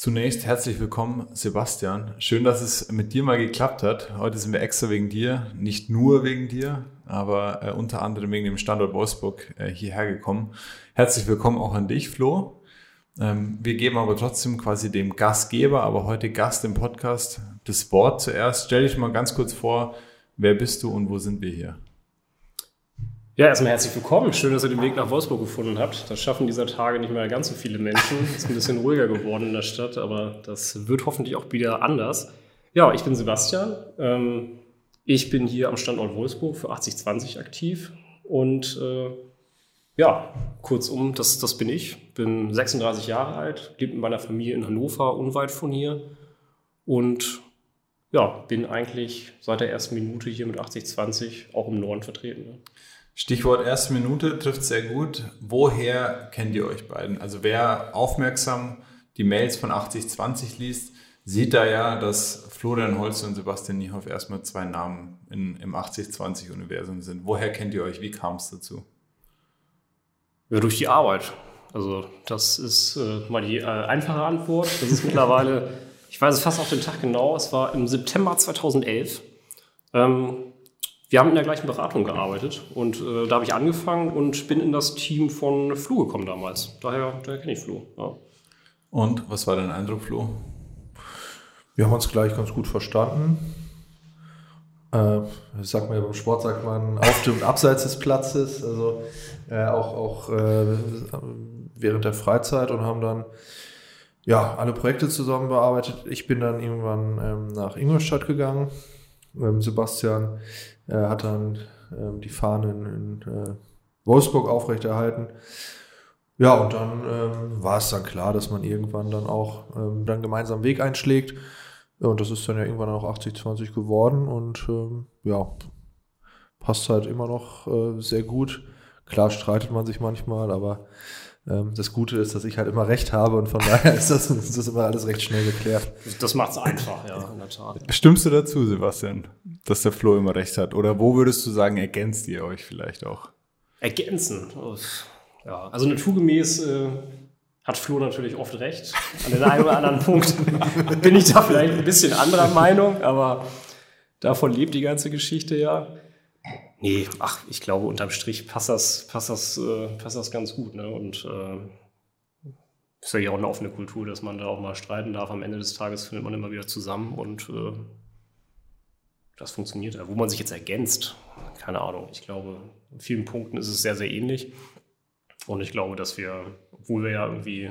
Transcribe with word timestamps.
Zunächst 0.00 0.46
herzlich 0.46 0.80
willkommen, 0.80 1.26
Sebastian. 1.34 2.14
Schön, 2.20 2.42
dass 2.42 2.62
es 2.62 2.90
mit 2.90 3.12
dir 3.12 3.22
mal 3.22 3.36
geklappt 3.36 3.82
hat. 3.82 4.16
Heute 4.16 4.38
sind 4.38 4.50
wir 4.50 4.62
extra 4.62 4.88
wegen 4.88 5.10
dir, 5.10 5.48
nicht 5.54 5.90
nur 5.90 6.24
wegen 6.24 6.48
dir, 6.48 6.86
aber 7.04 7.62
äh, 7.62 7.72
unter 7.72 8.00
anderem 8.00 8.30
wegen 8.30 8.46
dem 8.46 8.56
Standort 8.56 8.94
Wolfsburg 8.94 9.54
äh, 9.58 9.68
hierher 9.68 10.10
gekommen. 10.10 10.54
Herzlich 10.94 11.26
willkommen 11.26 11.58
auch 11.58 11.74
an 11.74 11.86
dich, 11.86 12.08
Flo. 12.08 12.62
Ähm, 13.20 13.58
wir 13.60 13.74
geben 13.74 13.98
aber 13.98 14.16
trotzdem 14.16 14.56
quasi 14.56 14.90
dem 14.90 15.16
Gastgeber, 15.16 15.82
aber 15.82 16.04
heute 16.04 16.30
Gast 16.30 16.64
im 16.64 16.72
Podcast, 16.72 17.42
das 17.64 17.92
Wort 17.92 18.22
zuerst. 18.22 18.68
Stell 18.68 18.84
dich 18.84 18.96
mal 18.96 19.12
ganz 19.12 19.34
kurz 19.34 19.52
vor, 19.52 19.96
wer 20.38 20.54
bist 20.54 20.82
du 20.82 20.90
und 20.90 21.10
wo 21.10 21.18
sind 21.18 21.42
wir 21.42 21.50
hier? 21.50 21.76
Ja, 23.40 23.46
erstmal 23.46 23.70
herzlich 23.70 23.94
willkommen. 23.94 24.34
Schön, 24.34 24.52
dass 24.52 24.64
ihr 24.64 24.68
den 24.68 24.82
Weg 24.82 24.96
nach 24.96 25.08
Wolfsburg 25.08 25.40
gefunden 25.40 25.78
habt. 25.78 26.10
Das 26.10 26.20
schaffen 26.20 26.46
dieser 26.46 26.66
Tage 26.66 26.98
nicht 26.98 27.10
mehr 27.10 27.26
ganz 27.26 27.48
so 27.48 27.54
viele 27.54 27.78
Menschen. 27.78 28.18
Es 28.22 28.44
ist 28.44 28.50
ein 28.50 28.54
bisschen 28.54 28.76
ruhiger 28.76 29.08
geworden 29.08 29.46
in 29.46 29.54
der 29.54 29.62
Stadt, 29.62 29.96
aber 29.96 30.42
das 30.44 30.88
wird 30.88 31.06
hoffentlich 31.06 31.36
auch 31.36 31.50
wieder 31.50 31.80
anders. 31.80 32.34
Ja, 32.74 32.92
ich 32.92 33.02
bin 33.02 33.14
Sebastian. 33.14 33.76
Ähm, 33.98 34.58
ich 35.06 35.30
bin 35.30 35.46
hier 35.46 35.70
am 35.70 35.78
Standort 35.78 36.14
Wolfsburg 36.14 36.54
für 36.54 36.68
8020 36.68 37.40
aktiv 37.40 37.92
und 38.24 38.78
äh, 38.78 39.08
ja, 39.96 40.34
kurzum, 40.60 41.14
das, 41.14 41.38
das 41.38 41.56
bin 41.56 41.70
ich. 41.70 42.12
Bin 42.12 42.52
36 42.52 43.06
Jahre 43.06 43.36
alt, 43.36 43.74
lebe 43.78 43.94
mit 43.94 44.02
meiner 44.02 44.18
Familie 44.18 44.52
in 44.52 44.66
Hannover, 44.66 45.16
unweit 45.16 45.50
von 45.50 45.72
hier 45.72 46.10
und 46.84 47.40
ja, 48.12 48.44
bin 48.48 48.66
eigentlich 48.66 49.32
seit 49.40 49.60
der 49.60 49.70
ersten 49.70 49.94
Minute 49.94 50.28
hier 50.28 50.46
mit 50.46 50.60
8020 50.60 51.54
auch 51.54 51.68
im 51.68 51.80
Norden 51.80 52.02
vertreten. 52.02 52.60
Stichwort 53.14 53.66
erste 53.66 53.92
Minute 53.92 54.38
trifft 54.38 54.64
sehr 54.64 54.82
gut. 54.82 55.24
Woher 55.40 56.30
kennt 56.32 56.54
ihr 56.54 56.66
euch 56.66 56.88
beiden? 56.88 57.20
Also 57.20 57.42
wer 57.42 57.94
aufmerksam 57.94 58.78
die 59.16 59.24
Mails 59.24 59.56
von 59.56 59.70
8020 59.70 60.58
liest, 60.58 60.94
sieht 61.24 61.54
da 61.54 61.66
ja, 61.66 61.98
dass 62.00 62.48
Florian 62.50 62.98
Holz 62.98 63.22
und 63.22 63.34
Sebastian 63.34 63.78
Niehoff 63.78 64.06
erstmal 64.06 64.42
zwei 64.42 64.64
Namen 64.64 65.18
in, 65.30 65.56
im 65.56 65.74
8020-Universum 65.74 67.02
sind. 67.02 67.24
Woher 67.24 67.52
kennt 67.52 67.74
ihr 67.74 67.84
euch? 67.84 68.00
Wie 68.00 68.10
kam 68.10 68.36
es 68.36 68.50
dazu? 68.50 68.84
Ja, 70.48 70.60
durch 70.60 70.78
die 70.78 70.88
Arbeit. 70.88 71.32
Also 71.72 72.06
das 72.26 72.58
ist 72.58 72.96
äh, 72.96 73.20
mal 73.28 73.42
die 73.42 73.58
äh, 73.58 73.64
einfache 73.64 74.22
Antwort. 74.22 74.68
Das 74.80 74.90
ist 74.90 75.04
mittlerweile, 75.04 75.70
ich 76.10 76.20
weiß 76.20 76.34
es 76.34 76.42
fast 76.42 76.58
auf 76.58 76.68
den 76.68 76.80
Tag 76.80 77.00
genau, 77.00 77.36
es 77.36 77.52
war 77.52 77.74
im 77.74 77.86
September 77.86 78.36
2011. 78.36 79.22
Ähm, 79.92 80.49
wir 81.10 81.18
haben 81.18 81.30
in 81.30 81.34
der 81.34 81.44
gleichen 81.44 81.66
Beratung 81.66 82.04
gearbeitet 82.04 82.62
und 82.74 83.00
äh, 83.00 83.26
da 83.26 83.34
habe 83.34 83.44
ich 83.44 83.52
angefangen 83.52 84.10
und 84.10 84.46
bin 84.46 84.60
in 84.60 84.70
das 84.70 84.94
Team 84.94 85.28
von 85.28 85.76
Flo 85.76 86.06
gekommen 86.06 86.24
damals. 86.24 86.78
Daher, 86.80 87.20
daher 87.24 87.40
kenne 87.40 87.52
ich 87.52 87.58
Flo. 87.58 87.88
Ja. 87.98 88.16
Und 88.90 89.28
was 89.28 89.46
war 89.48 89.56
dein 89.56 89.72
Eindruck, 89.72 90.02
Flo? 90.02 90.28
Wir 91.74 91.86
haben 91.86 91.92
uns 91.92 92.08
gleich 92.08 92.36
ganz 92.36 92.52
gut 92.52 92.68
verstanden. 92.68 93.38
Äh, 94.92 95.20
sagt 95.62 95.90
man 95.90 96.00
beim 96.00 96.14
Sport, 96.14 96.42
sagt 96.42 96.64
man 96.64 96.98
auf 96.98 97.22
dem 97.24 97.42
abseits 97.42 97.82
des 97.82 97.98
Platzes, 97.98 98.62
also 98.62 99.02
äh, 99.48 99.66
auch, 99.66 99.96
auch 99.96 100.30
äh, 100.30 100.76
während 101.74 102.04
der 102.04 102.12
Freizeit 102.12 102.70
und 102.70 102.82
haben 102.82 103.00
dann 103.00 103.24
ja 104.24 104.56
alle 104.56 104.72
Projekte 104.72 105.08
zusammen 105.08 105.48
bearbeitet. 105.48 106.04
Ich 106.08 106.28
bin 106.28 106.38
dann 106.38 106.60
irgendwann 106.60 107.18
ähm, 107.20 107.46
nach 107.48 107.76
Ingolstadt 107.76 108.28
gegangen. 108.28 108.70
Ähm, 109.36 109.60
Sebastian 109.62 110.40
er 110.86 111.08
hat 111.08 111.24
dann 111.24 111.58
ähm, 111.96 112.20
die 112.20 112.28
Fahnen 112.28 112.86
in 112.86 113.32
äh, 113.32 113.54
Wolfsburg 114.04 114.48
aufrechterhalten. 114.48 115.28
Ja, 116.38 116.54
und 116.54 116.72
dann 116.72 117.02
ähm, 117.04 117.62
war 117.62 117.78
es 117.78 117.90
dann 117.90 118.02
klar, 118.02 118.32
dass 118.32 118.50
man 118.50 118.64
irgendwann 118.64 119.10
dann 119.10 119.26
auch 119.26 119.76
ähm, 119.76 120.06
dann 120.06 120.22
gemeinsam 120.22 120.64
Weg 120.64 120.80
einschlägt. 120.80 121.34
Und 122.00 122.20
das 122.20 122.30
ist 122.30 122.48
dann 122.48 122.56
ja 122.56 122.64
irgendwann 122.64 122.88
auch 122.88 123.04
80-20 123.04 123.74
geworden 123.74 124.26
und 124.26 124.66
ähm, 124.68 125.06
ja, 125.22 125.46
passt 126.58 126.88
halt 126.88 127.06
immer 127.06 127.26
noch 127.26 127.66
äh, 127.66 128.00
sehr 128.00 128.22
gut. 128.22 128.64
Klar 129.04 129.30
streitet 129.30 129.70
man 129.70 129.84
sich 129.84 130.00
manchmal, 130.00 130.50
aber 130.50 130.86
das 131.74 131.92
Gute 131.92 132.16
ist, 132.18 132.34
dass 132.34 132.44
ich 132.44 132.58
halt 132.58 132.68
immer 132.68 132.86
recht 132.86 133.12
habe 133.12 133.36
und 133.36 133.48
von 133.48 133.60
daher 133.60 133.94
ist 133.98 134.10
das, 134.10 134.30
ist 134.30 134.56
das 134.56 134.68
immer 134.68 134.84
alles 134.84 135.06
recht 135.06 135.22
schnell 135.22 135.44
geklärt. 135.44 135.92
Das 136.20 136.34
macht 136.34 136.52
es 136.52 136.58
einfach, 136.58 137.06
ja, 137.08 137.28
in 137.32 137.38
der 137.38 137.48
Tat. 137.48 137.82
Stimmst 137.88 138.24
du 138.24 138.30
dazu, 138.30 138.66
Sebastian, 138.66 139.26
dass 139.64 139.82
der 139.82 139.92
Flo 139.92 140.16
immer 140.16 140.34
recht 140.34 140.56
hat? 140.58 140.74
Oder 140.74 140.98
wo 140.98 141.14
würdest 141.16 141.44
du 141.46 141.50
sagen, 141.50 141.76
ergänzt 141.76 142.28
ihr 142.28 142.44
euch 142.44 142.64
vielleicht 142.64 143.04
auch? 143.04 143.30
Ergänzen? 143.80 144.48
Ja, 145.44 145.68
also 145.68 145.86
naturgemäß 145.86 146.64
äh, 146.66 146.88
hat 147.64 147.78
Flo 147.78 147.98
natürlich 147.98 148.36
oft 148.36 148.58
recht. 148.60 148.92
An 149.24 149.32
den 149.32 149.42
einen 149.42 149.64
oder 149.64 149.76
anderen 149.76 149.98
Punkt 150.04 150.34
bin 151.02 151.16
ich 151.16 151.32
da 151.32 151.42
vielleicht 151.42 151.74
ein 151.74 151.84
bisschen 151.84 152.12
anderer 152.12 152.48
Meinung, 152.48 153.02
aber 153.02 153.46
davon 154.20 154.52
lebt 154.52 154.74
die 154.74 154.82
ganze 154.82 155.10
Geschichte 155.10 155.56
ja. 155.56 155.88
Nee, 156.80 157.08
ach, 157.18 157.40
ich 157.48 157.60
glaube, 157.60 157.86
unterm 157.86 158.10
Strich 158.10 158.48
passt 158.48 158.70
das, 158.70 159.06
passt 159.06 159.28
das, 159.28 159.58
äh, 159.58 159.88
passt 159.98 160.16
das 160.16 160.30
ganz 160.30 160.54
gut. 160.54 160.74
Ne? 160.74 160.88
Und 160.88 161.26
äh, 161.26 161.58
ist 163.02 163.14
ja 163.14 163.30
auch 163.30 163.38
eine 163.38 163.48
offene 163.48 163.70
Kultur, 163.70 164.06
dass 164.06 164.22
man 164.22 164.38
da 164.38 164.46
auch 164.46 164.60
mal 164.60 164.74
streiten 164.74 165.12
darf. 165.12 165.30
Am 165.30 165.42
Ende 165.42 165.58
des 165.58 165.74
Tages 165.74 166.08
findet 166.08 166.24
man 166.24 166.34
immer 166.34 166.50
wieder 166.50 166.66
zusammen 166.66 167.14
und 167.14 167.48
äh, 167.50 167.72
das 169.36 169.52
funktioniert. 169.52 169.98
Wo 170.06 170.14
man 170.14 170.28
sich 170.28 170.38
jetzt 170.38 170.52
ergänzt, 170.52 171.16
keine 171.58 171.80
Ahnung. 171.80 172.08
Ich 172.12 172.22
glaube, 172.22 172.58
in 172.90 173.00
vielen 173.00 173.24
Punkten 173.24 173.56
ist 173.56 173.68
es 173.68 173.82
sehr, 173.82 173.94
sehr 173.94 174.10
ähnlich. 174.10 174.52
Und 175.46 175.60
ich 175.60 175.72
glaube, 175.72 175.96
dass 175.96 176.18
wir, 176.18 176.58
obwohl 176.72 177.04
wir 177.04 177.10
ja 177.10 177.26
irgendwie 177.26 177.70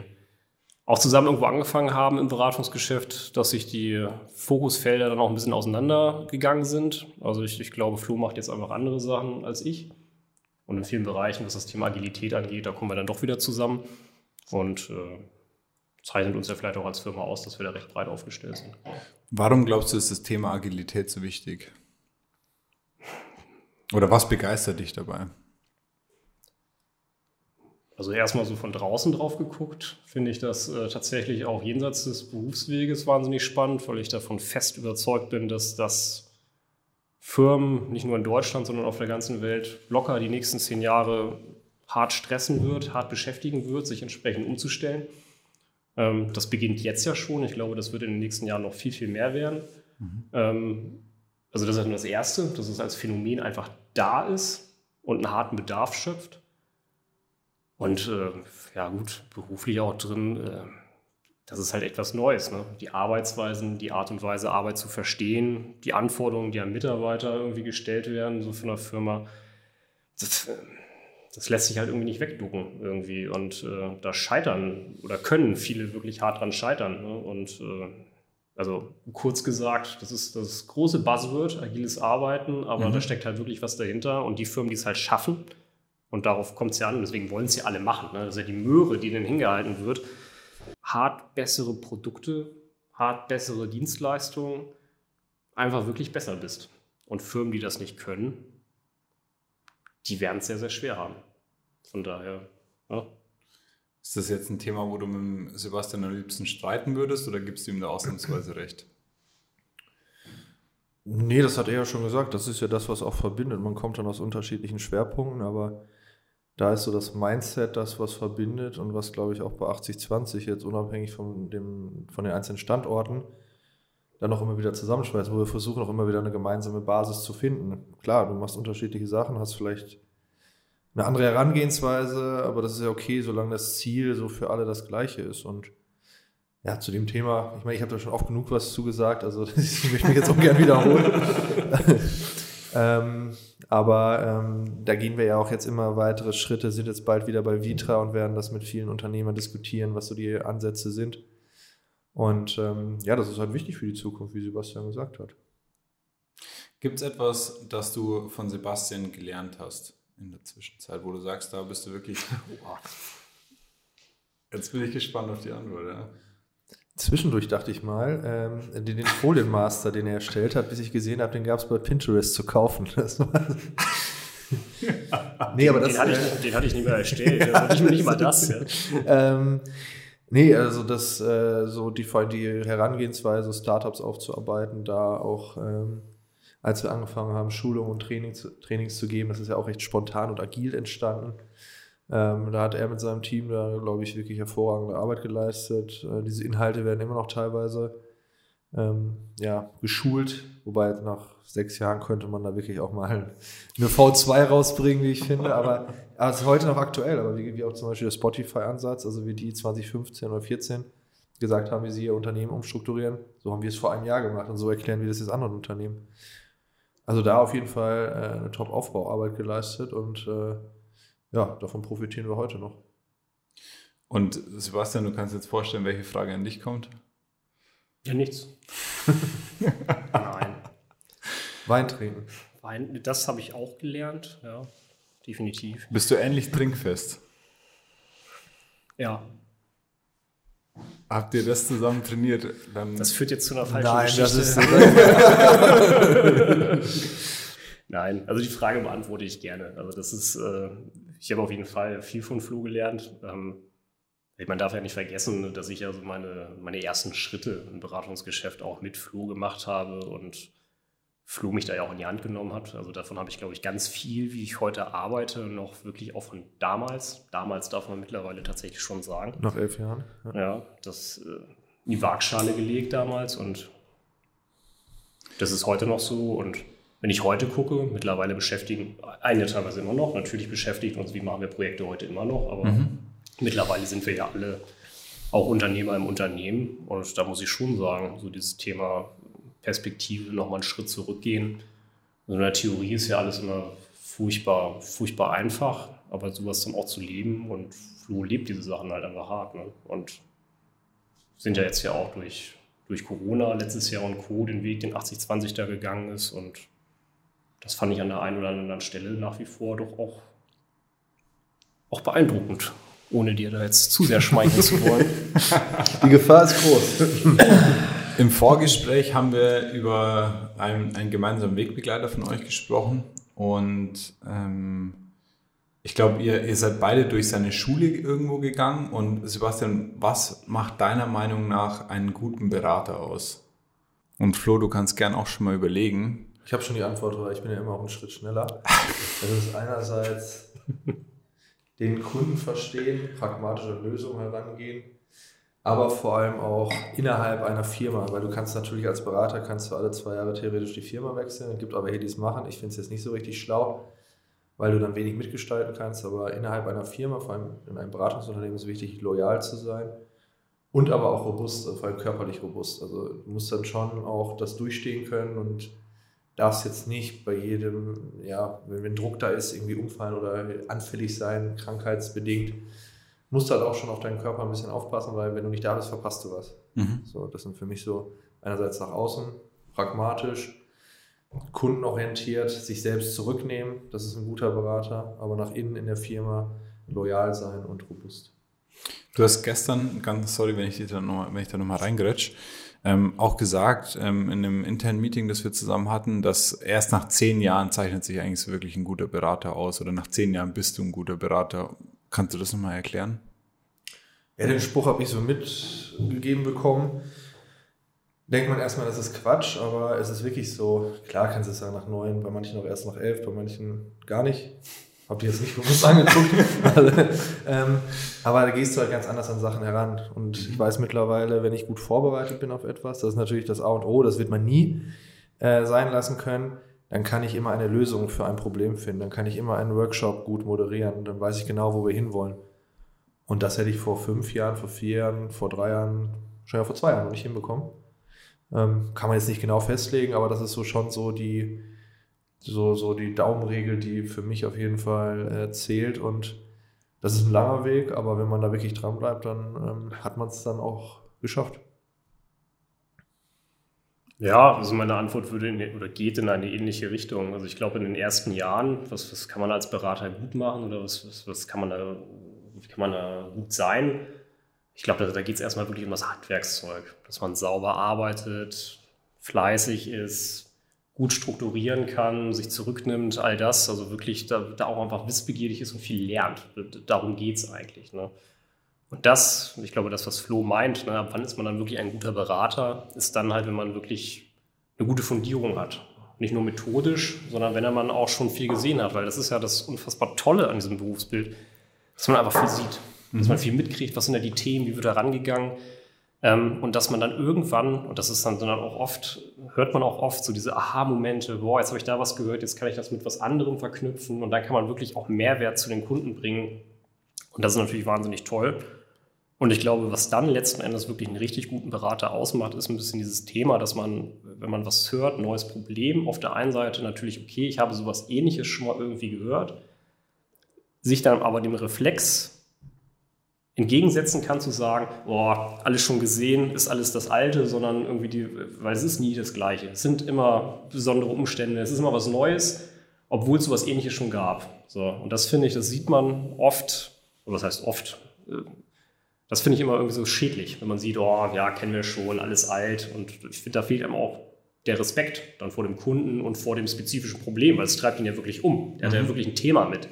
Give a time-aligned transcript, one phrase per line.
[0.90, 5.54] auch zusammen irgendwo angefangen haben im Beratungsgeschäft, dass sich die Fokusfelder dann auch ein bisschen
[5.54, 7.06] auseinandergegangen sind.
[7.22, 9.92] Also ich, ich glaube, Flo macht jetzt einfach andere Sachen als ich.
[10.66, 13.38] Und in vielen Bereichen, was das Thema Agilität angeht, da kommen wir dann doch wieder
[13.38, 13.84] zusammen.
[14.50, 15.20] Und äh,
[16.02, 18.76] zeichnet uns ja vielleicht auch als Firma aus, dass wir da recht breit aufgestellt sind.
[19.30, 21.72] Warum glaubst du, ist das Thema Agilität so wichtig?
[23.94, 25.28] Oder was begeistert dich dabei?
[28.00, 32.32] Also erstmal so von draußen drauf geguckt, finde ich das äh, tatsächlich auch jenseits des
[32.32, 36.32] Berufsweges wahnsinnig spannend, weil ich davon fest überzeugt bin, dass das
[37.20, 41.40] Firmen nicht nur in Deutschland, sondern auf der ganzen Welt locker die nächsten zehn Jahre
[41.90, 45.06] hart stressen wird, hart beschäftigen wird, sich entsprechend umzustellen.
[45.98, 47.44] Ähm, das beginnt jetzt ja schon.
[47.44, 49.64] Ich glaube, das wird in den nächsten Jahren noch viel, viel mehr werden.
[49.98, 50.24] Mhm.
[50.32, 51.04] Ähm,
[51.52, 54.74] also das ist das Erste, dass es als Phänomen einfach da ist
[55.04, 56.40] und einen harten Bedarf schöpft.
[57.80, 58.32] Und äh,
[58.76, 60.64] ja gut, beruflich auch drin, äh,
[61.46, 62.52] das ist halt etwas Neues.
[62.52, 62.66] Ne?
[62.82, 67.64] Die Arbeitsweisen, die Art und Weise, Arbeit zu verstehen, die Anforderungen, die an Mitarbeiter irgendwie
[67.64, 69.28] gestellt werden, so von der Firma,
[70.20, 70.58] das, äh,
[71.34, 73.30] das lässt sich halt irgendwie nicht wegducken irgendwie.
[73.30, 77.02] Und äh, da scheitern oder können viele wirklich hart dran scheitern.
[77.02, 77.18] Ne?
[77.18, 77.88] Und äh,
[78.58, 82.94] also kurz gesagt, das ist das große Buzzword, agiles Arbeiten, aber mhm.
[82.94, 84.26] da steckt halt wirklich was dahinter.
[84.26, 85.46] Und die Firmen, die es halt schaffen,
[86.10, 88.10] und darauf kommt es ja an, und deswegen wollen es ja alle machen.
[88.14, 88.26] Ne?
[88.26, 90.02] Das ist ja die Möhre, die ihnen hingehalten wird.
[90.84, 92.52] Hart bessere Produkte,
[92.94, 94.66] hart bessere Dienstleistungen,
[95.56, 96.70] einfach wirklich besser bist.
[97.06, 98.44] Und Firmen, die das nicht können,
[100.08, 101.16] die werden es sehr, sehr schwer haben.
[101.90, 102.48] Von daher,
[102.90, 103.08] ja.
[104.02, 107.68] Ist das jetzt ein Thema, wo du mit Sebastian am liebsten streiten würdest oder gibst
[107.68, 108.88] du ihm da ausnahmsweise recht?
[111.04, 112.34] Nee, das hat er ja schon gesagt.
[112.34, 113.60] Das ist ja das, was auch verbindet.
[113.60, 115.86] Man kommt dann aus unterschiedlichen Schwerpunkten, aber
[116.60, 120.40] da ist so das Mindset das, was verbindet und was, glaube ich, auch bei 80-20
[120.40, 123.24] jetzt unabhängig von, dem, von den einzelnen Standorten
[124.20, 127.32] dann auch immer wieder zusammenschweißt, wo wir versuchen auch immer wieder eine gemeinsame Basis zu
[127.32, 127.86] finden.
[128.04, 130.02] Klar, du machst unterschiedliche Sachen, hast vielleicht
[130.96, 134.86] eine andere Herangehensweise, aber das ist ja okay, solange das Ziel so für alle das
[134.86, 135.46] gleiche ist.
[135.46, 135.72] Und
[136.64, 139.44] ja, zu dem Thema, ich meine, ich habe da schon oft genug was zugesagt, also
[139.56, 141.22] ich möchte mich jetzt auch gern wiederholen.
[142.76, 143.32] ähm,
[143.70, 147.44] aber ähm, da gehen wir ja auch jetzt immer weitere Schritte, sind jetzt bald wieder
[147.44, 151.24] bei Vitra und werden das mit vielen Unternehmern diskutieren, was so die Ansätze sind.
[152.14, 155.36] Und ähm, ja, das ist halt wichtig für die Zukunft, wie Sebastian gesagt hat.
[156.80, 161.54] Gibt es etwas, das du von Sebastian gelernt hast in der Zwischenzeit, wo du sagst,
[161.54, 162.18] da bist du wirklich.
[164.52, 166.10] Jetzt bin ich gespannt auf die Antwort, ja.
[167.00, 171.22] Zwischendurch dachte ich mal, ähm, den, den Folienmaster, den er erstellt hat, bis ich gesehen
[171.22, 172.90] habe, den gab es bei Pinterest zu kaufen.
[175.56, 177.56] nee, aber das, den, hatte ich, den hatte ich nicht mehr erstellt.
[177.56, 178.50] Also nicht, nicht mal das.
[179.06, 179.38] Ja.
[179.38, 179.62] ähm,
[180.30, 186.02] nee, also das, äh, so die, die Herangehensweise, Startups aufzuarbeiten, da auch, ähm,
[186.62, 189.82] als wir angefangen haben, Schulungen und Trainings, Trainings zu geben, das ist ja auch recht
[189.82, 191.32] spontan und agil entstanden.
[192.12, 196.04] Ähm, da hat er mit seinem Team da, glaube ich, wirklich hervorragende Arbeit geleistet.
[196.04, 197.96] Äh, diese Inhalte werden immer noch teilweise
[198.76, 203.10] ähm, ja, geschult, wobei nach sechs Jahren könnte man da wirklich auch mal
[203.78, 207.64] eine V2 rausbringen, wie ich finde, aber es ist heute noch aktuell, aber wie, wie
[207.64, 210.86] auch zum Beispiel der Spotify-Ansatz, also wie die 2015 oder 2014
[211.40, 214.50] gesagt haben, wie sie ihr Unternehmen umstrukturieren, so haben wir es vor einem Jahr gemacht
[214.50, 216.08] und so erklären wir das jetzt anderen Unternehmen.
[217.06, 220.56] Also da auf jeden Fall äh, eine Top-Aufbauarbeit geleistet und äh,
[221.32, 222.78] ja, davon profitieren wir heute noch.
[224.08, 226.90] Und Sebastian, du kannst jetzt vorstellen, welche Frage an dich kommt?
[228.06, 228.48] Ja, nichts.
[230.14, 230.56] Nein.
[231.68, 232.26] Wein trinken.
[232.62, 234.68] Wein, das habe ich auch gelernt, ja,
[235.28, 235.88] definitiv.
[235.92, 237.22] Bist du ähnlich trinkfest?
[238.98, 239.24] Ja.
[241.10, 242.46] Habt ihr das zusammen trainiert?
[242.74, 244.22] Dann das führt jetzt zu einer falschen Nein, Geschichte.
[244.22, 244.36] Das
[246.82, 247.10] ist
[247.88, 249.74] Nein, also die Frage beantworte ich gerne.
[249.78, 250.70] Also das ist, äh,
[251.20, 253.14] ich habe auf jeden Fall viel von Flo gelernt.
[253.24, 253.58] Ähm,
[254.48, 258.82] man darf ja nicht vergessen, dass ich also meine, meine ersten Schritte im Beratungsgeschäft auch
[258.82, 260.52] mit Flo gemacht habe und
[261.26, 262.74] Flo mich da ja auch in die Hand genommen hat.
[262.74, 266.24] Also davon habe ich, glaube ich, ganz viel, wie ich heute arbeite, noch wirklich auch
[266.24, 267.28] von damals.
[267.32, 269.38] Damals darf man mittlerweile tatsächlich schon sagen.
[269.42, 270.06] Nach elf Jahren.
[270.24, 271.44] Ja, ja das äh,
[271.86, 273.70] in die Waagschale gelegt damals und
[275.38, 276.58] das ist heute noch so und
[277.02, 281.42] wenn ich heute gucke, mittlerweile beschäftigen eine teilweise immer noch, natürlich beschäftigt uns, wie machen
[281.42, 283.00] wir Projekte heute immer noch, aber mhm.
[283.40, 284.60] mittlerweile sind wir ja alle
[285.32, 289.10] auch Unternehmer im Unternehmen und da muss ich schon sagen, so dieses Thema
[289.62, 291.62] Perspektive nochmal einen Schritt zurückgehen.
[292.28, 293.72] Also in der Theorie ist ja alles immer
[294.02, 299.06] furchtbar, furchtbar einfach, aber sowas dann auch zu leben und Flo lebt diese Sachen halt
[299.06, 299.56] einfach hart.
[299.56, 299.66] Ne?
[299.86, 300.20] Und
[301.38, 302.56] sind ja jetzt ja auch durch,
[302.88, 304.46] durch Corona letztes Jahr und Co.
[304.46, 306.60] den Weg, den 80-20 da gegangen ist und
[307.62, 310.22] das fand ich an der einen oder anderen Stelle nach wie vor doch auch,
[311.90, 312.72] auch beeindruckend,
[313.12, 315.06] ohne dir da jetzt zu sehr schmeicheln zu wollen.
[316.04, 317.04] Die Gefahr ist groß.
[318.18, 323.04] Im Vorgespräch haben wir über einen, einen gemeinsamen Wegbegleiter von euch gesprochen
[323.36, 324.94] und ähm,
[325.82, 330.82] ich glaube, ihr, ihr seid beide durch seine Schule irgendwo gegangen und Sebastian, was macht
[330.82, 333.46] deiner Meinung nach einen guten Berater aus?
[334.18, 337.32] Und Flo, du kannst gern auch schon mal überlegen, ich habe schon die Antwort, weil
[337.32, 338.48] ich bin ja immer auch einen Schritt schneller.
[339.22, 340.52] Das ist einerseits
[341.78, 344.84] den Kunden verstehen, pragmatische Lösungen herangehen,
[345.62, 349.76] aber vor allem auch innerhalb einer Firma, weil du kannst natürlich als Berater kannst du
[349.76, 351.52] alle zwei Jahre theoretisch die Firma wechseln.
[351.52, 352.48] Es gibt aber hier, die es machen.
[352.48, 353.88] Ich finde es jetzt nicht so richtig schlau,
[354.58, 356.04] weil du dann wenig mitgestalten kannst.
[356.04, 359.92] Aber innerhalb einer Firma, vor allem in einem Beratungsunternehmen, ist es wichtig, loyal zu sein
[360.72, 362.82] und aber auch robust, vor allem körperlich robust.
[362.82, 365.70] Also du musst dann schon auch das durchstehen können und
[366.40, 371.18] darfst jetzt nicht bei jedem, ja, wenn, wenn Druck da ist, irgendwie umfallen oder anfällig
[371.18, 372.54] sein, krankheitsbedingt.
[373.30, 375.76] Musst halt auch schon auf deinen Körper ein bisschen aufpassen, weil wenn du nicht da
[375.76, 376.56] bist, verpasst du was.
[376.76, 377.02] Mhm.
[377.04, 379.34] So, das sind für mich so einerseits nach außen,
[379.74, 380.56] pragmatisch,
[381.52, 386.56] kundenorientiert, sich selbst zurücknehmen, das ist ein guter Berater, aber nach innen in der Firma
[386.88, 388.34] loyal sein und robust.
[389.14, 392.34] Du hast gestern, ganz sorry, wenn ich, da noch, wenn ich da nochmal reingrätsch,
[392.84, 397.08] ähm, auch gesagt ähm, in einem internen Meeting, das wir zusammen hatten, dass erst nach
[397.10, 400.78] zehn Jahren zeichnet sich eigentlich wirklich ein guter Berater aus oder nach zehn Jahren bist
[400.78, 401.76] du ein guter Berater.
[402.10, 403.20] Kannst du das nochmal erklären?
[404.38, 407.02] Ja, den Spruch habe ich so mitgegeben bekommen.
[408.28, 410.96] Denkt man erstmal, das ist Quatsch, aber es ist wirklich so.
[411.08, 413.92] Klar kannst du es sagen nach neun, bei manchen auch erst nach elf, bei manchen
[414.06, 414.52] gar nicht.
[415.10, 416.30] Hab die jetzt nicht bewusst angeguckt.
[416.76, 416.92] also,
[417.48, 417.80] ähm,
[418.24, 420.00] aber da gehst du halt ganz anders an Sachen heran.
[420.14, 423.60] Und ich weiß mittlerweile, wenn ich gut vorbereitet bin auf etwas, das ist natürlich das
[423.60, 424.84] A und O, das wird man nie
[425.40, 426.58] äh, sein lassen können,
[426.90, 429.00] dann kann ich immer eine Lösung für ein Problem finden.
[429.00, 431.06] Dann kann ich immer einen Workshop gut moderieren.
[431.06, 432.36] Dann weiß ich genau, wo wir hinwollen.
[433.26, 436.64] Und das hätte ich vor fünf Jahren, vor vier Jahren, vor drei Jahren, schon ja
[436.64, 437.70] vor zwei Jahren noch nicht hinbekommen.
[438.52, 441.64] Ähm, kann man jetzt nicht genau festlegen, aber das ist so schon so die,
[442.40, 445.98] so, so die Daumenregel, die für mich auf jeden Fall äh, zählt.
[445.98, 446.36] Und
[447.02, 450.18] das ist ein langer Weg, aber wenn man da wirklich dran bleibt, dann ähm, hat
[450.18, 451.60] man es dann auch geschafft.
[454.18, 457.34] Ja, also meine Antwort würde in, oder geht in eine ähnliche Richtung.
[457.34, 460.66] Also ich glaube, in den ersten Jahren, was, was kann man als Berater gut machen
[460.66, 461.96] oder was, was, was kann man da,
[462.60, 464.08] wie kann man da gut sein?
[464.76, 468.82] Ich glaube, da, da geht es erstmal wirklich um das Handwerkszeug, dass man sauber arbeitet,
[469.20, 470.49] fleißig ist,
[471.00, 475.72] gut strukturieren kann, sich zurücknimmt, all das, also wirklich da, da auch einfach wissbegierig ist
[475.72, 476.42] und viel lernt.
[476.88, 477.94] Darum geht es eigentlich.
[477.94, 478.12] Ne?
[478.90, 481.80] Und das, ich glaube, das, was Flo meint, ne, ab wann ist man dann wirklich
[481.80, 484.34] ein guter Berater, ist dann halt, wenn man wirklich
[484.78, 485.86] eine gute Fundierung hat.
[486.18, 489.40] Nicht nur methodisch, sondern wenn man auch schon viel gesehen hat, weil das ist ja
[489.40, 491.34] das unfassbar Tolle an diesem Berufsbild,
[491.96, 492.80] dass man einfach viel sieht,
[493.14, 493.42] dass man mhm.
[493.42, 495.54] viel mitkriegt, was sind da die Themen, wie wird da rangegangen.
[496.22, 499.22] Ähm, und dass man dann irgendwann, und das ist dann, dann auch oft,
[499.56, 502.58] hört man auch oft so diese Aha-Momente, boah, jetzt habe ich da was gehört, jetzt
[502.58, 505.70] kann ich das mit was anderem verknüpfen und dann kann man wirklich auch Mehrwert zu
[505.70, 506.62] den Kunden bringen.
[507.32, 508.60] Und das ist natürlich wahnsinnig toll.
[509.38, 512.76] Und ich glaube, was dann letzten Endes wirklich einen richtig guten Berater ausmacht, ist ein
[512.76, 516.84] bisschen dieses Thema, dass man, wenn man was hört, neues Problem, auf der einen Seite
[516.84, 519.62] natürlich, okay, ich habe sowas ähnliches schon mal irgendwie gehört,
[520.82, 522.39] sich dann aber dem Reflex
[523.60, 528.28] entgegensetzen kann, zu sagen, boah, alles schon gesehen, ist alles das Alte, sondern irgendwie die,
[528.60, 529.70] weil es ist nie das Gleiche.
[529.70, 532.70] Es sind immer besondere Umstände, es ist immer was Neues,
[533.10, 534.64] obwohl es sowas ähnliches schon gab.
[534.68, 536.92] So, und das finde ich, das sieht man oft,
[537.26, 538.00] oder das heißt oft,
[538.30, 538.36] äh,
[539.28, 542.20] das finde ich immer irgendwie so schädlich, wenn man sieht, oh, ja, kennen wir schon,
[542.20, 542.90] alles alt.
[542.96, 544.22] Und ich finde, da fehlt einem auch
[544.66, 548.08] der Respekt dann vor dem Kunden und vor dem spezifischen Problem, weil es treibt ihn
[548.08, 548.78] ja wirklich um.
[548.80, 549.08] Er hat ja mhm.
[549.08, 549.88] wirklich ein Thema mit.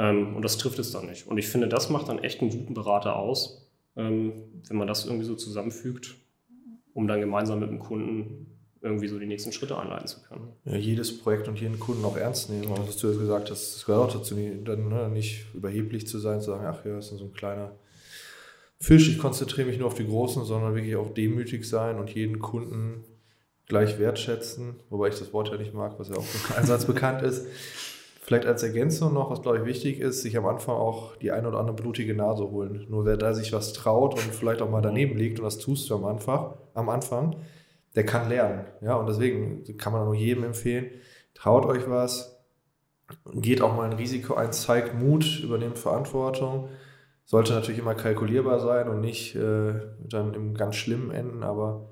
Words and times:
Ähm, 0.00 0.34
und 0.34 0.42
das 0.42 0.56
trifft 0.56 0.78
es 0.78 0.92
dann 0.92 1.06
nicht. 1.06 1.26
Und 1.26 1.36
ich 1.36 1.48
finde, 1.48 1.68
das 1.68 1.90
macht 1.90 2.08
dann 2.08 2.20
echt 2.20 2.40
einen 2.40 2.50
guten 2.50 2.72
Berater 2.72 3.16
aus, 3.16 3.70
ähm, 3.96 4.32
wenn 4.66 4.78
man 4.78 4.88
das 4.88 5.04
irgendwie 5.04 5.26
so 5.26 5.34
zusammenfügt, 5.34 6.16
um 6.94 7.06
dann 7.06 7.20
gemeinsam 7.20 7.60
mit 7.60 7.68
dem 7.68 7.78
Kunden 7.78 8.46
irgendwie 8.80 9.08
so 9.08 9.18
die 9.18 9.26
nächsten 9.26 9.52
Schritte 9.52 9.78
einleiten 9.78 10.06
zu 10.06 10.22
können. 10.22 10.48
Ja, 10.64 10.76
jedes 10.76 11.18
Projekt 11.18 11.48
und 11.48 11.60
jeden 11.60 11.78
Kunden 11.78 12.02
auch 12.06 12.16
ernst 12.16 12.48
nehmen. 12.48 12.68
Und 12.68 12.88
was 12.88 12.96
du 12.96 13.10
ja 13.10 13.18
gesagt 13.18 13.50
hast, 13.50 13.74
das 13.74 13.84
gehört 13.84 14.08
auch 14.08 14.18
dazu, 14.18 14.34
dann 14.64 14.88
ne, 14.88 15.10
nicht 15.10 15.44
überheblich 15.52 16.06
zu 16.06 16.18
sein, 16.18 16.40
zu 16.40 16.52
sagen, 16.52 16.64
ach 16.64 16.82
ja, 16.86 16.96
das 16.96 17.12
ist 17.12 17.18
so 17.18 17.26
ein 17.26 17.34
kleiner 17.34 17.72
Fisch, 18.78 19.10
ich 19.10 19.18
konzentriere 19.18 19.68
mich 19.68 19.78
nur 19.78 19.88
auf 19.88 19.94
die 19.94 20.06
Großen, 20.06 20.46
sondern 20.46 20.74
wirklich 20.74 20.96
auch 20.96 21.12
demütig 21.12 21.68
sein 21.68 21.98
und 21.98 22.08
jeden 22.14 22.38
Kunden 22.38 23.04
gleich 23.66 23.98
wertschätzen, 23.98 24.76
wobei 24.88 25.08
ich 25.08 25.18
das 25.18 25.34
Wort 25.34 25.50
ja 25.50 25.58
nicht 25.58 25.74
mag, 25.74 25.98
was 25.98 26.08
ja 26.08 26.16
auch 26.16 26.24
im 26.24 26.56
Einsatz 26.56 26.86
bekannt 26.86 27.20
ist. 27.20 27.46
Vielleicht 28.30 28.46
als 28.46 28.62
Ergänzung 28.62 29.12
noch, 29.12 29.28
was 29.28 29.42
glaube 29.42 29.58
ich 29.58 29.64
wichtig 29.64 29.98
ist, 29.98 30.22
sich 30.22 30.36
am 30.36 30.46
Anfang 30.46 30.76
auch 30.76 31.16
die 31.16 31.32
eine 31.32 31.48
oder 31.48 31.58
andere 31.58 31.74
blutige 31.74 32.14
Nase 32.14 32.48
holen. 32.48 32.86
Nur 32.88 33.04
wer 33.04 33.16
da 33.16 33.34
sich 33.34 33.52
was 33.52 33.72
traut 33.72 34.14
und 34.14 34.20
vielleicht 34.20 34.62
auch 34.62 34.70
mal 34.70 34.80
daneben 34.80 35.18
liegt, 35.18 35.40
und 35.40 35.46
das 35.46 35.58
tust 35.58 35.90
du 35.90 35.96
am 35.96 36.04
Anfang, 36.04 36.54
am 36.74 36.90
Anfang 36.90 37.34
der 37.96 38.06
kann 38.06 38.28
lernen. 38.28 38.66
Ja, 38.82 38.94
und 38.94 39.08
deswegen 39.08 39.76
kann 39.78 39.92
man 39.92 40.04
nur 40.04 40.14
jedem 40.14 40.44
empfehlen, 40.44 40.90
traut 41.34 41.66
euch 41.66 41.90
was, 41.90 42.40
geht 43.34 43.62
auch 43.62 43.74
mal 43.74 43.90
ein 43.90 43.96
Risiko 43.96 44.34
ein, 44.34 44.52
zeigt 44.52 44.94
Mut, 44.94 45.40
übernehmt 45.42 45.76
Verantwortung 45.76 46.68
sollte 47.24 47.52
natürlich 47.52 47.80
immer 47.80 47.96
kalkulierbar 47.96 48.60
sein 48.60 48.88
und 48.88 49.00
nicht 49.00 49.34
äh, 49.34 49.74
dann 50.08 50.34
im 50.34 50.54
ganz 50.54 50.76
schlimmen 50.76 51.10
enden, 51.10 51.42
aber 51.42 51.89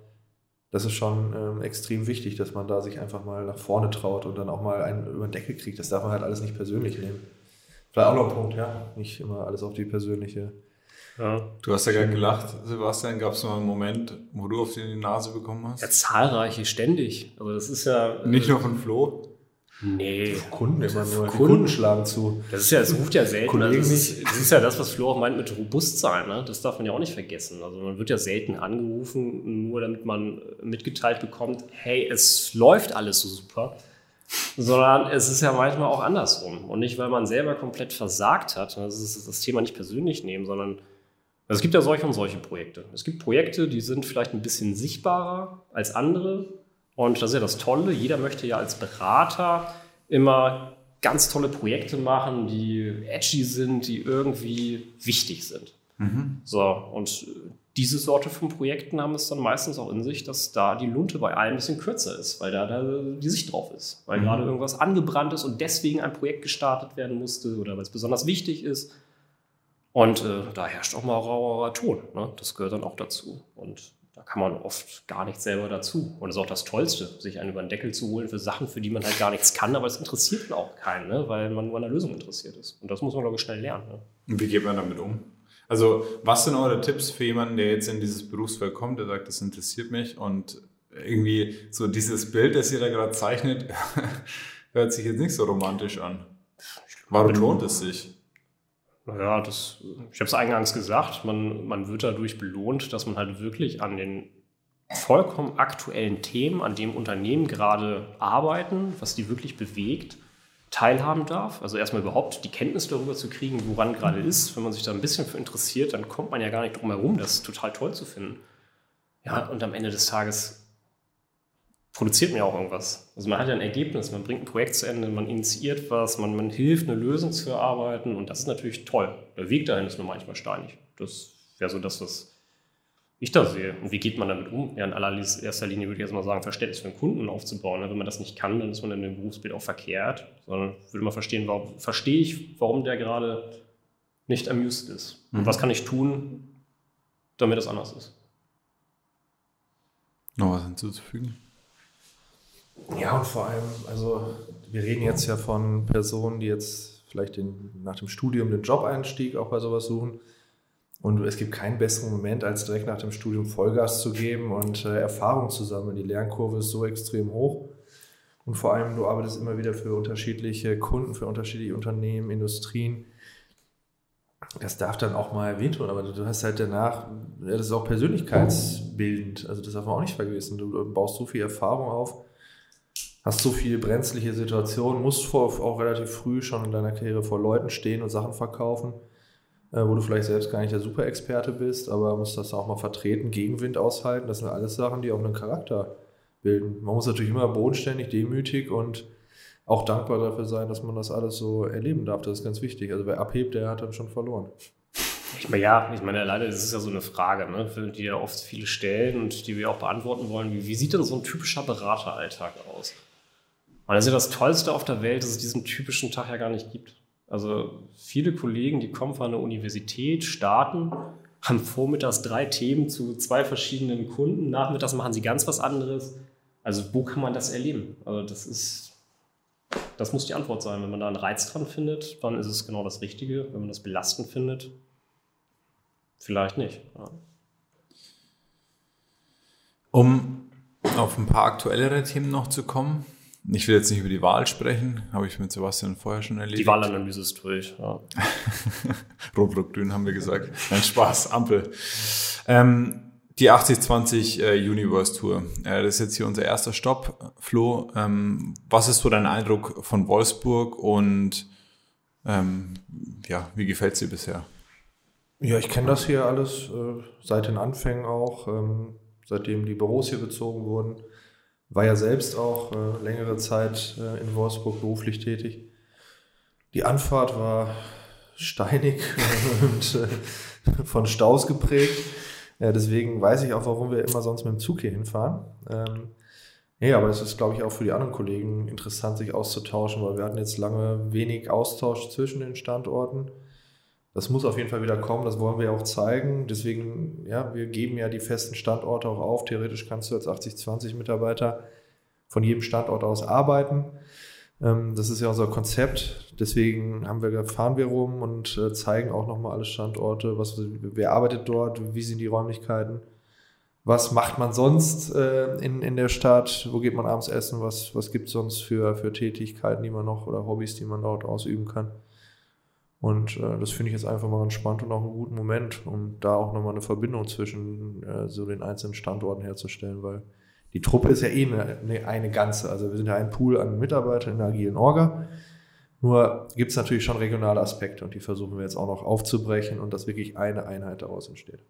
das 0.71 0.85
ist 0.85 0.93
schon 0.93 1.35
ähm, 1.35 1.63
extrem 1.63 2.07
wichtig, 2.07 2.37
dass 2.37 2.53
man 2.55 2.69
da 2.69 2.81
sich 2.83 3.01
einfach 3.01 3.25
mal 3.25 3.45
nach 3.47 3.59
vorne 3.59 3.91
traut 3.91 4.27
und 4.27 4.37
dann 4.37 4.51
auch 4.51 4.63
mal 4.63 4.83
einen 4.83 5.07
über 5.07 5.27
den 5.27 5.33
Deckel 5.33 5.57
kriegt. 5.57 5.79
Das 5.79 5.89
darf 5.89 6.03
man 6.03 6.13
halt 6.13 6.23
alles 6.23 6.41
nicht 6.41 6.57
persönlich 6.57 6.99
nehmen. 6.99 7.27
Vielleicht 7.91 8.09
auch 8.09 8.15
noch 8.15 8.29
ein 8.29 8.35
Punkt, 8.35 8.55
ja. 8.55 8.93
Nicht 8.97 9.21
immer 9.21 9.47
alles 9.47 9.63
auf 9.63 9.73
die 9.73 9.87
persönliche. 9.87 10.53
Ja. 11.19 11.49
Du 11.63 11.73
hast 11.73 11.87
ja 11.87 11.93
gerade 11.93 12.11
gelacht, 12.11 12.55
Sebastian. 12.65 13.19
Gab 13.19 13.33
es 13.33 13.43
mal 13.45 13.57
einen 13.57 13.67
Moment, 13.67 14.17
wo 14.33 14.47
du 14.47 14.63
auf 14.63 14.75
die 14.75 14.95
Nase 14.95 15.33
bekommen 15.33 15.67
hast? 15.67 15.81
Ja, 15.81 15.91
zahlreiche, 15.91 16.65
ständig. 16.65 17.35
Aber 17.39 17.55
das 17.55 17.71
ist 17.71 17.87
ja. 17.87 18.25
Nicht 18.27 18.49
nur 18.49 18.61
von 18.61 18.77
Flo? 18.77 19.28
Nee. 19.81 20.37
Kunden 20.51 20.83
immer 20.83 21.05
nur. 21.05 21.27
Kunden. 21.27 21.47
Kunden 21.47 21.69
schlagen 21.69 22.05
zu. 22.05 22.43
Das 22.51 22.63
ist 22.63 22.71
ja, 22.71 22.81
das 22.81 22.99
ruft 22.99 23.15
ja 23.15 23.25
selten. 23.25 23.63
Also 23.63 23.79
das, 23.79 23.91
ist, 23.91 24.25
das, 24.25 24.37
ist, 24.37 24.51
ja 24.51 24.59
das, 24.61 24.79
was 24.79 24.91
Flo 24.91 25.11
auch 25.11 25.19
meint 25.19 25.37
mit 25.37 25.57
Robustsein. 25.57 26.27
Ne? 26.27 26.45
Das 26.45 26.63
darf 26.63 26.79
man 26.79 26.87
ja 26.87 26.93
auch 26.93 26.99
nicht 26.99 27.15
vergessen. 27.15 27.63
Also 27.63 27.77
man 27.77 27.97
wird 27.97 28.11
ja 28.11 28.19
selten 28.19 28.57
angerufen, 28.57 29.69
nur 29.69 29.81
damit 29.81 30.05
man 30.05 30.43
mitgeteilt 30.63 31.21
bekommt, 31.21 31.65
hey, 31.71 32.09
es 32.11 32.55
läuft 32.55 32.97
alles 32.97 33.21
so 33.21 33.29
super. 33.29 33.77
Sondern 34.57 35.11
es 35.13 35.31
ist 35.31 35.41
ja 35.43 35.53
manchmal 35.53 35.89
auch 35.89 36.01
andersrum. 36.01 36.65
Und 36.65 36.81
nicht, 36.81 36.99
weil 36.99 37.09
man 37.09 37.27
selber 37.27 37.55
komplett 37.55 37.93
versagt 37.93 38.57
hat. 38.57 38.77
Das 38.77 39.01
ist 39.01 39.29
das 39.29 39.41
Thema 39.41 39.61
nicht 39.61 39.75
persönlich 39.75 40.25
nehmen, 40.25 40.45
sondern 40.45 40.81
es 41.47 41.61
gibt 41.63 41.73
ja 41.73 41.81
solche 41.81 42.05
und 42.05 42.13
solche 42.13 42.37
Projekte. 42.37 42.85
Es 42.93 43.05
gibt 43.05 43.21
Projekte, 43.21 43.69
die 43.69 43.81
sind 43.81 44.05
vielleicht 44.05 44.35
ein 44.35 44.43
bisschen 44.43 44.75
sichtbarer 44.75 45.65
als 45.73 45.95
andere 45.95 46.58
und 46.99 47.23
das 47.23 47.31
ist 47.31 47.35
ja 47.35 47.41
das 47.41 47.59
Tolle. 47.59 47.93
Jeder 47.93 48.17
möchte 48.17 48.45
ja 48.49 48.57
als 48.57 48.75
Berater 48.75 49.73
immer 50.09 50.73
ganz 51.01 51.33
tolle 51.33 51.49
Projekte 51.49 51.97
machen, 51.97 52.49
die 52.49 53.07
edgy 53.07 53.45
sind, 53.45 53.87
die 53.87 54.03
irgendwie 54.03 54.83
wichtig 55.01 55.47
sind. 55.47 55.75
Mhm. 55.99 56.41
So, 56.43 56.61
und 56.61 57.25
diese 57.77 58.01
Sorte 58.01 58.31
von 58.31 58.49
Projekten 58.49 59.01
haben 59.01 59.15
es 59.15 59.29
dann 59.29 59.39
meistens 59.39 59.79
auch 59.79 59.93
in 59.93 60.03
sich, 60.03 60.25
dass 60.25 60.51
da 60.51 60.75
die 60.75 60.89
Lunte 60.89 61.21
bei 61.21 61.35
allen 61.35 61.53
ein 61.53 61.57
bisschen 61.59 61.79
kürzer 61.79 62.19
ist, 62.19 62.41
weil 62.41 62.51
da, 62.51 62.67
da 62.67 62.83
die 62.83 63.31
Sicht 63.31 63.53
drauf 63.53 63.73
ist, 63.77 64.03
weil 64.07 64.19
mhm. 64.19 64.25
gerade 64.25 64.43
irgendwas 64.43 64.81
angebrannt 64.81 65.33
ist 65.33 65.45
und 65.45 65.61
deswegen 65.61 66.01
ein 66.01 66.13
Projekt 66.13 66.43
gestartet 66.43 66.97
werden 66.97 67.17
musste 67.17 67.59
oder 67.59 67.77
weil 67.77 67.83
es 67.83 67.91
besonders 67.91 68.27
wichtig 68.27 68.65
ist. 68.65 68.91
Und 69.93 70.25
äh, 70.25 70.43
da 70.53 70.67
herrscht 70.67 70.97
auch 70.97 71.05
mal 71.05 71.15
rauer 71.15 71.73
Ton. 71.75 71.99
Ne? 72.17 72.33
Das 72.39 72.57
gehört 72.57 72.73
dann 72.73 72.83
auch 72.83 72.97
dazu. 72.97 73.45
Und 73.55 73.93
da 74.19 74.25
kann 74.25 74.41
man 74.41 74.55
oft 74.63 75.07
gar 75.07 75.25
nichts 75.25 75.45
selber 75.45 75.69
dazu. 75.69 76.17
Und 76.19 76.29
das 76.29 76.37
ist 76.37 76.43
auch 76.43 76.47
das 76.47 76.65
Tollste, 76.65 77.07
sich 77.21 77.39
einen 77.39 77.51
über 77.51 77.63
den 77.63 77.69
Deckel 77.69 77.95
zu 77.95 78.09
holen 78.09 78.29
für 78.29 78.41
Sachen, 78.41 78.67
für 78.67 78.81
die 78.81 78.91
man 78.91 79.05
halt 79.05 79.17
gar 79.17 79.31
nichts 79.31 79.55
kann, 79.55 79.77
aber 79.77 79.87
es 79.87 79.97
interessiert 79.97 80.51
auch 80.53 80.75
keinen, 80.75 81.09
ne? 81.09 81.29
weil 81.29 81.51
man 81.51 81.69
nur 81.69 81.77
an 81.77 81.83
der 81.83 81.91
Lösung 81.93 82.11
interessiert 82.11 82.57
ist. 82.57 82.83
Und 82.83 82.91
das 82.91 83.01
muss 83.01 83.15
man, 83.15 83.23
glaube 83.23 83.37
ich, 83.37 83.43
schnell 83.43 83.61
lernen. 83.61 83.87
Ne? 83.87 84.03
Und 84.29 84.41
wie 84.41 84.49
geht 84.49 84.65
man 84.65 84.75
damit 84.75 84.99
um? 84.99 85.21
Also, 85.69 86.05
was 86.25 86.45
sind 86.45 86.57
eure 86.57 86.81
Tipps 86.81 87.11
für 87.11 87.25
jemanden, 87.25 87.59
der 87.59 87.71
jetzt 87.71 87.87
in 87.87 88.01
dieses 88.01 88.29
Berufsfeld 88.29 88.75
kommt, 88.75 88.99
der 88.99 89.07
sagt, 89.07 89.29
das 89.29 89.41
interessiert 89.41 89.93
mich 89.93 90.19
und 90.19 90.61
irgendwie 90.91 91.55
so 91.71 91.87
dieses 91.87 92.33
Bild, 92.33 92.57
das 92.57 92.73
ihr 92.73 92.81
da 92.81 92.89
gerade 92.89 93.13
zeichnet, 93.13 93.67
hört 94.73 94.93
sich 94.93 95.05
jetzt 95.05 95.21
nicht 95.21 95.35
so 95.35 95.45
romantisch 95.45 95.99
an. 95.99 96.27
Warum 97.09 97.35
lohnt 97.35 97.63
es 97.63 97.79
sich? 97.79 98.18
Naja, 99.09 99.41
das, 99.41 99.79
ich 100.13 100.21
habe 100.21 100.29
es 100.29 100.35
eingangs 100.35 100.75
gesagt, 100.75 101.25
man, 101.25 101.67
man 101.67 101.89
wird 101.89 102.03
dadurch 102.03 102.39
belohnt, 102.39 102.93
dass 102.93 103.07
man 103.07 103.17
halt 103.17 103.41
wirklich 103.41 103.83
an 103.83 103.97
den 103.97 104.29
vollkommen 104.91 105.59
aktuellen 105.59 106.23
Themen, 106.23 106.63
an 106.63 106.75
dem 106.75 106.95
Unternehmen 106.95 107.47
gerade 107.47 108.15
arbeiten, 108.19 108.95
was 109.01 109.15
die 109.15 109.29
wirklich 109.29 109.57
bewegt, 109.57 110.17
teilhaben 110.71 111.27
darf. 111.27 111.63
Also 111.63 111.79
erstmal 111.79 112.03
überhaupt 112.03 112.45
die 112.45 112.51
Kenntnis 112.51 112.89
darüber 112.89 113.15
zu 113.15 113.29
kriegen, 113.29 113.63
woran 113.67 113.95
gerade 113.95 114.21
ist. 114.21 114.55
Wenn 114.57 114.63
man 114.63 114.73
sich 114.73 114.83
da 114.83 114.93
ein 114.93 115.01
bisschen 115.01 115.27
für 115.27 115.39
interessiert, 115.39 115.95
dann 115.95 116.09
kommt 116.09 116.31
man 116.31 116.41
ja 116.41 116.51
gar 116.51 116.63
nicht 116.63 116.81
drum 116.81 116.91
herum, 116.91 117.17
das 117.17 117.43
total 117.43 117.73
toll 117.73 117.95
zu 117.95 118.05
finden. 118.05 118.41
Ja, 119.25 119.47
und 119.47 119.63
am 119.63 119.75
Ende 119.75 119.91
des 119.91 120.07
Tages 120.07 120.68
produziert 121.99 122.31
ja 122.31 122.45
auch 122.45 122.55
irgendwas. 122.55 123.13
Also 123.17 123.29
man 123.29 123.41
hat 123.41 123.49
ja 123.49 123.55
ein 123.55 123.61
Ergebnis, 123.61 124.13
man 124.13 124.23
bringt 124.23 124.43
ein 124.43 124.45
Projekt 124.45 124.77
zu 124.77 124.87
Ende, 124.87 125.09
man 125.09 125.29
initiiert 125.29 125.91
was, 125.91 126.17
man, 126.19 126.37
man 126.37 126.49
hilft, 126.49 126.89
eine 126.89 126.97
Lösung 126.97 127.33
zu 127.33 127.51
erarbeiten 127.51 128.15
und 128.15 128.31
das 128.31 128.39
ist 128.39 128.47
natürlich 128.47 128.85
toll. 128.85 129.13
Der 129.37 129.51
Weg 129.51 129.67
dahin 129.67 129.85
ist 129.85 129.99
nur 129.99 130.07
manchmal 130.07 130.37
steinig. 130.37 130.79
Das 130.97 131.33
wäre 131.59 131.69
so 131.69 131.81
das, 131.81 132.01
was 132.01 132.41
ich 133.19 133.33
da 133.33 133.45
sehe. 133.45 133.75
Und 133.83 133.91
wie 133.91 133.99
geht 133.99 134.17
man 134.17 134.29
damit 134.29 134.53
um? 134.53 134.77
Ja, 134.77 134.85
in 134.85 134.93
allererster 134.93 135.67
Linie 135.67 135.89
würde 135.89 135.95
ich 135.95 136.07
jetzt 136.07 136.13
mal 136.13 136.23
sagen, 136.23 136.45
Verständnis 136.45 136.79
für 136.79 136.89
den 136.89 136.97
Kunden 136.97 137.29
aufzubauen. 137.29 137.81
Wenn 137.83 137.99
man 137.99 138.07
das 138.07 138.21
nicht 138.21 138.37
kann, 138.37 138.61
dann 138.61 138.71
ist 138.71 138.83
man 138.83 138.93
in 138.93 139.03
dem 139.03 139.17
Berufsbild 139.17 139.53
auch 139.53 139.63
verkehrt. 139.63 140.25
Sondern 140.47 140.77
würde 140.93 141.03
man 141.03 141.13
verstehen, 141.13 141.49
warum 141.49 141.81
verstehe 141.81 142.21
ich, 142.21 142.61
warum 142.61 142.85
der 142.85 142.97
gerade 142.97 143.51
nicht 144.29 144.49
amused 144.49 144.89
ist. 144.89 145.27
Und 145.33 145.41
mhm. 145.41 145.47
was 145.47 145.59
kann 145.59 145.71
ich 145.71 145.85
tun, 145.85 146.63
damit 147.39 147.59
es 147.59 147.67
anders 147.67 147.93
ist? 147.93 148.15
Noch 150.37 150.53
was 150.53 150.63
hinzuzufügen? 150.63 151.35
Ja, 152.99 153.19
und 153.19 153.27
vor 153.27 153.47
allem, 153.47 153.65
also 153.89 154.35
wir 154.71 154.83
reden 154.83 155.03
jetzt 155.03 155.27
ja 155.27 155.37
von 155.37 155.87
Personen, 155.87 156.41
die 156.41 156.47
jetzt 156.47 157.05
vielleicht 157.09 157.37
den, 157.37 157.71
nach 157.83 157.97
dem 157.97 158.09
Studium 158.09 158.51
den 158.51 158.63
Job-Einstieg 158.63 159.37
auch 159.37 159.49
bei 159.49 159.59
sowas 159.59 159.87
suchen. 159.87 160.21
Und 161.01 161.25
es 161.25 161.37
gibt 161.37 161.53
keinen 161.53 161.79
besseren 161.79 162.11
Moment, 162.11 162.43
als 162.43 162.65
direkt 162.65 162.87
nach 162.87 162.99
dem 162.99 163.13
Studium 163.13 163.47
Vollgas 163.47 164.03
zu 164.03 164.13
geben 164.13 164.53
und 164.53 164.85
äh, 164.85 165.01
Erfahrung 165.01 165.49
zu 165.49 165.65
sammeln. 165.65 165.97
Die 165.97 166.03
Lernkurve 166.03 166.59
ist 166.59 166.71
so 166.71 166.85
extrem 166.85 167.33
hoch. 167.33 167.69
Und 168.45 168.55
vor 168.55 168.75
allem, 168.75 168.97
du 168.97 169.07
arbeitest 169.07 169.41
immer 169.41 169.59
wieder 169.59 169.75
für 169.75 169.95
unterschiedliche 169.95 170.79
Kunden, 170.79 171.15
für 171.15 171.27
unterschiedliche 171.27 171.75
Unternehmen, 171.75 172.31
Industrien. 172.31 173.05
Das 174.61 174.79
darf 174.79 174.97
dann 174.97 175.15
auch 175.15 175.33
mal 175.33 175.49
erwähnt 175.51 175.79
werden, 175.79 175.91
aber 175.91 176.03
du 176.03 176.25
hast 176.25 176.43
halt 176.45 176.59
danach, 176.59 177.09
das 177.41 177.67
ist 177.67 177.73
auch 177.73 177.85
persönlichkeitsbildend. 177.85 179.49
Also 179.49 179.63
das 179.63 179.75
darf 179.75 179.85
man 179.85 179.97
auch 179.97 180.01
nicht 180.01 180.17
vergessen. 180.17 180.59
Du 180.59 180.93
baust 180.93 181.19
so 181.19 181.27
viel 181.27 181.43
Erfahrung 181.43 181.89
auf, 181.89 182.25
hast 183.25 183.41
so 183.41 183.51
viele 183.51 183.79
brenzliche 183.79 184.33
Situationen, 184.33 185.03
musst 185.03 185.27
vor, 185.27 185.47
auch 185.61 185.81
relativ 185.81 186.11
früh 186.11 186.43
schon 186.43 186.65
in 186.65 186.73
deiner 186.73 186.93
Karriere 186.93 187.23
vor 187.23 187.41
Leuten 187.41 187.71
stehen 187.71 188.03
und 188.03 188.11
Sachen 188.11 188.33
verkaufen 188.33 188.95
äh, 189.73 189.87
wo 189.87 189.95
du 189.95 190.01
vielleicht 190.01 190.27
selbst 190.27 190.51
gar 190.51 190.61
nicht 190.61 190.73
der 190.73 190.81
Superexperte 190.81 191.53
bist, 191.53 191.89
aber 191.89 192.17
musst 192.17 192.39
das 192.39 192.55
auch 192.55 192.67
mal 192.67 192.77
vertreten, 192.77 193.31
Gegenwind 193.31 193.77
aushalten. 193.77 194.27
Das 194.27 194.39
sind 194.39 194.49
alles 194.49 194.77
Sachen, 194.77 195.03
die 195.03 195.13
auch 195.13 195.19
einen 195.19 195.35
Charakter 195.35 195.97
bilden. 196.43 196.83
Man 196.83 196.95
muss 196.95 197.07
natürlich 197.07 197.31
immer 197.31 197.49
bodenständig, 197.49 198.09
demütig 198.09 198.71
und 198.71 199.07
auch 199.67 199.85
dankbar 199.85 200.19
dafür 200.19 200.47
sein, 200.47 200.69
dass 200.69 200.83
man 200.83 200.97
das 200.97 201.11
alles 201.11 201.37
so 201.37 201.65
erleben 201.65 202.07
darf. 202.07 202.23
Das 202.23 202.39
ist 202.39 202.45
ganz 202.45 202.63
wichtig. 202.63 202.93
Also 202.93 203.05
wer 203.05 203.21
abhebt, 203.21 203.55
der 203.55 203.69
hat 203.69 203.83
dann 203.83 203.93
schon 203.93 204.09
verloren. 204.09 204.51
Ich 205.39 205.51
meine, 205.51 205.63
ja, 205.63 205.93
ich 205.93 206.03
meine, 206.03 206.25
leider, 206.25 206.47
das 206.47 206.65
ist 206.65 206.73
ja 206.73 206.81
so 206.81 206.89
eine 206.89 207.03
Frage, 207.03 207.51
ne, 207.51 207.93
die 207.95 208.05
ja 208.05 208.15
oft 208.15 208.41
viele 208.41 208.67
stellen 208.67 209.21
und 209.21 209.47
die 209.47 209.59
wir 209.59 209.71
auch 209.71 209.79
beantworten 209.79 210.31
wollen. 210.31 210.53
Wie, 210.53 210.67
wie 210.67 210.75
sieht 210.75 210.95
denn 210.95 211.03
so 211.03 211.17
ein 211.17 211.23
typischer 211.23 211.63
Berateralltag 211.63 212.55
aus? 212.75 212.95
Und 213.89 213.95
das 213.95 214.05
ist 214.05 214.13
ja 214.13 214.17
das 214.17 214.29
Tollste 214.29 214.73
auf 214.75 214.85
der 214.85 215.01
Welt, 215.01 215.23
dass 215.23 215.31
es 215.31 215.39
diesen 215.39 215.65
typischen 215.65 216.13
Tag 216.13 216.29
ja 216.29 216.37
gar 216.37 216.51
nicht 216.51 216.71
gibt. 216.71 216.95
Also 217.27 217.89
viele 217.95 218.35
Kollegen, 218.35 218.81
die 218.81 218.93
kommen 218.93 219.15
von 219.15 219.31
der 219.31 219.41
Universität, 219.41 220.25
starten, 220.25 220.93
haben 221.41 221.59
vormittags 221.59 222.21
drei 222.21 222.45
Themen 222.45 222.91
zu 222.91 223.17
zwei 223.17 223.47
verschiedenen 223.47 224.09
Kunden, 224.09 224.51
nachmittags 224.51 224.93
machen 224.93 225.15
sie 225.15 225.23
ganz 225.23 225.47
was 225.47 225.59
anderes. 225.59 226.19
Also 226.63 226.93
wo 226.93 227.03
kann 227.03 227.23
man 227.23 227.33
das 227.33 227.49
erleben? 227.49 227.97
Also 228.05 228.23
das 228.25 228.47
ist, 228.47 228.93
das 229.97 230.13
muss 230.13 230.27
die 230.27 230.35
Antwort 230.35 230.63
sein. 230.63 230.83
Wenn 230.83 230.91
man 230.91 231.01
da 231.01 231.07
einen 231.07 231.17
Reiz 231.17 231.51
dran 231.51 231.67
findet, 231.67 232.23
dann 232.23 232.39
ist 232.39 232.47
es 232.47 232.67
genau 232.67 232.85
das 232.85 233.01
Richtige. 233.01 233.47
Wenn 233.53 233.61
man 233.61 233.69
das 233.69 233.83
belastend 233.83 234.29
findet, 234.29 234.71
vielleicht 236.19 236.59
nicht. 236.59 236.83
Ja. 236.95 237.11
Um 239.91 240.51
auf 240.99 241.17
ein 241.17 241.25
paar 241.25 241.45
aktuellere 241.45 242.03
Themen 242.03 242.31
noch 242.31 242.49
zu 242.49 242.65
kommen, 242.65 243.07
ich 243.51 243.67
will 243.69 243.77
jetzt 243.77 243.91
nicht 243.91 244.01
über 244.01 244.09
die 244.09 244.21
Wahl 244.21 244.47
sprechen, 244.47 245.03
habe 245.13 245.27
ich 245.27 245.39
mit 245.39 245.53
Sebastian 245.53 245.97
vorher 245.97 246.23
schon 246.23 246.39
erlebt. 246.39 246.59
Die 246.59 246.67
Wahlanalyse 246.67 247.21
ist 247.21 247.43
durch. 247.43 247.75
Ja. 247.79 248.01
Rot-Rot-Grün 249.37 249.93
haben 249.93 250.05
wir 250.05 250.13
gesagt. 250.13 250.51
Nein, 250.71 250.83
Spaß, 250.83 251.33
Ampel. 251.33 251.71
Ähm, 252.47 253.09
die 253.39 253.51
8020 253.51 254.43
äh, 254.43 254.69
Universe 254.69 255.19
Tour. 255.19 255.45
Äh, 255.65 255.83
das 255.83 255.95
ist 255.95 256.01
jetzt 256.01 256.17
hier 256.17 256.27
unser 256.27 256.45
erster 256.45 256.73
Stopp. 256.73 257.35
Flo, 257.39 257.91
ähm, 257.95 258.55
was 258.69 258.89
ist 258.89 258.99
so 258.99 259.09
dein 259.09 259.27
Eindruck 259.27 259.85
von 259.85 260.09
Wolfsburg 260.09 260.77
und 260.79 261.47
ähm, 262.27 262.75
ja, 263.29 263.51
wie 263.55 263.67
gefällt 263.67 263.95
es 263.95 264.01
dir 264.01 264.09
bisher? 264.09 264.45
Ja, 265.41 265.57
ich 265.57 265.69
kenne 265.69 265.87
das 265.87 266.05
hier 266.05 266.27
alles 266.27 266.69
äh, 266.69 267.03
seit 267.23 267.47
den 267.47 267.59
Anfängen 267.59 268.05
auch, 268.05 268.49
ähm, 268.49 268.97
seitdem 269.25 269.67
die 269.67 269.75
Büros 269.75 270.09
hier 270.09 270.19
bezogen 270.19 270.65
wurden. 270.65 270.97
War 271.71 271.85
ja 271.85 271.97
selbst 271.97 272.37
auch 272.37 272.73
äh, 272.73 273.03
längere 273.03 273.37
Zeit 273.37 273.97
äh, 273.99 274.21
in 274.21 274.35
Wolfsburg 274.35 274.81
beruflich 274.81 275.19
tätig. 275.19 275.69
Die 276.75 276.85
Anfahrt 276.85 277.39
war 277.39 277.75
steinig 278.37 279.03
und 279.63 279.95
äh, 279.95 280.85
von 280.85 281.07
Staus 281.07 281.47
geprägt. 281.47 281.99
Ja, 282.59 282.73
deswegen 282.73 283.21
weiß 283.21 283.45
ich 283.45 283.53
auch, 283.53 283.67
warum 283.67 283.91
wir 283.91 284.07
immer 284.07 284.23
sonst 284.23 284.45
mit 284.45 284.55
dem 284.55 284.59
Zug 284.59 284.81
hier 284.81 284.91
hinfahren. 284.91 285.45
Ähm, 285.71 286.09
ja, 286.81 286.97
aber 286.99 287.09
es 287.09 287.21
ist, 287.21 287.37
glaube 287.37 287.55
ich, 287.55 287.63
auch 287.63 287.73
für 287.73 287.85
die 287.85 287.93
anderen 287.93 288.13
Kollegen 288.13 288.69
interessant, 288.69 289.19
sich 289.19 289.35
auszutauschen, 289.35 290.03
weil 290.03 290.17
wir 290.17 290.25
hatten 290.25 290.39
jetzt 290.39 290.59
lange 290.59 291.13
wenig 291.13 291.51
Austausch 291.51 292.11
zwischen 292.11 292.41
den 292.41 292.55
Standorten. 292.55 293.31
Das 294.19 294.31
muss 294.31 294.45
auf 294.45 294.59
jeden 294.59 294.69
Fall 294.69 294.83
wieder 294.83 294.97
kommen, 294.97 295.25
das 295.25 295.39
wollen 295.39 295.61
wir 295.61 295.71
auch 295.71 295.83
zeigen. 295.83 296.49
Deswegen, 296.49 297.25
ja, 297.29 297.55
wir 297.55 297.67
geben 297.67 297.97
ja 297.99 298.09
die 298.09 298.19
festen 298.19 298.57
Standorte 298.57 299.09
auch 299.09 299.21
auf. 299.21 299.45
Theoretisch 299.45 299.89
kannst 299.89 300.11
du 300.11 300.17
als 300.17 300.27
80-20 300.27 300.97
Mitarbeiter 300.97 301.63
von 302.27 302.43
jedem 302.43 302.61
Standort 302.61 303.05
aus 303.05 303.23
arbeiten. 303.23 303.85
Ähm, 304.61 304.97
das 304.97 305.09
ist 305.09 305.21
ja 305.21 305.29
unser 305.29 305.47
Konzept. 305.47 306.35
Deswegen 306.37 307.07
haben 307.07 307.23
wir, 307.23 307.45
fahren 307.45 307.77
wir 307.77 307.87
rum 307.87 308.21
und 308.21 308.59
äh, 308.59 308.73
zeigen 308.73 309.13
auch 309.13 309.29
nochmal 309.29 309.53
alle 309.53 309.65
Standorte. 309.65 310.37
Was, 310.37 310.57
wer 310.59 311.13
arbeitet 311.13 311.49
dort? 311.49 311.95
Wie 311.95 312.03
sind 312.03 312.19
die 312.19 312.27
Räumlichkeiten? 312.27 313.03
Was 313.85 314.11
macht 314.11 314.37
man 314.37 314.53
sonst 314.53 315.15
äh, 315.15 315.59
in, 315.65 315.81
in 315.81 315.95
der 315.95 316.09
Stadt? 316.09 316.69
Wo 316.73 316.81
geht 316.81 316.95
man 316.95 317.07
abends 317.07 317.29
essen? 317.29 317.61
Was, 317.61 317.95
was 317.95 318.11
gibt 318.11 318.27
es 318.27 318.33
sonst 318.33 318.63
für, 318.63 318.97
für 318.97 319.13
Tätigkeiten, 319.13 319.85
die 319.85 319.91
man 319.91 320.05
noch 320.05 320.27
oder 320.27 320.45
Hobbys, 320.45 320.75
die 320.75 320.87
man 320.87 321.03
dort 321.03 321.25
ausüben 321.25 321.67
kann? 321.67 321.93
Und 323.01 323.37
äh, 323.37 323.59
das 323.61 323.71
finde 323.71 323.91
ich 323.91 323.93
jetzt 323.93 324.07
einfach 324.07 324.29
mal 324.29 324.41
ganz 324.41 324.55
spannend 324.55 324.83
und 324.83 324.93
auch 324.93 325.03
einen 325.03 325.13
guten 325.13 325.35
Moment, 325.35 325.87
um 325.87 326.19
da 326.21 326.35
auch 326.35 326.53
nochmal 326.53 326.73
eine 326.73 326.81
Verbindung 326.81 327.29
zwischen 327.29 328.03
äh, 328.03 328.29
so 328.29 328.45
den 328.47 328.63
einzelnen 328.63 328.95
Standorten 328.95 329.43
herzustellen, 329.43 330.03
weil 330.03 330.23
die 330.73 330.81
Truppe 330.81 331.09
ist 331.09 331.23
ja 331.23 331.29
eh 331.29 331.47
eine, 331.47 332.07
eine 332.07 332.31
ganze. 332.31 332.71
Also 332.71 332.91
wir 332.91 332.97
sind 332.97 333.07
ja 333.07 333.15
ein 333.15 333.31
Pool 333.31 333.59
an 333.59 333.79
Mitarbeitern 333.79 334.33
in 334.33 334.39
der 334.39 334.49
agilen 334.49 334.77
Orga. 334.77 335.29
Nur 336.01 336.49
gibt 336.55 336.71
es 336.71 336.77
natürlich 336.77 337.05
schon 337.05 337.17
regionale 337.17 337.61
Aspekte 337.61 338.05
und 338.05 338.15
die 338.15 338.21
versuchen 338.21 338.57
wir 338.57 338.63
jetzt 338.63 338.77
auch 338.77 338.87
noch 338.87 339.03
aufzubrechen 339.03 339.81
und 339.81 339.93
dass 339.93 340.07
wirklich 340.07 340.37
eine 340.37 340.67
Einheit 340.67 341.03
daraus 341.03 341.29
entsteht. 341.29 341.65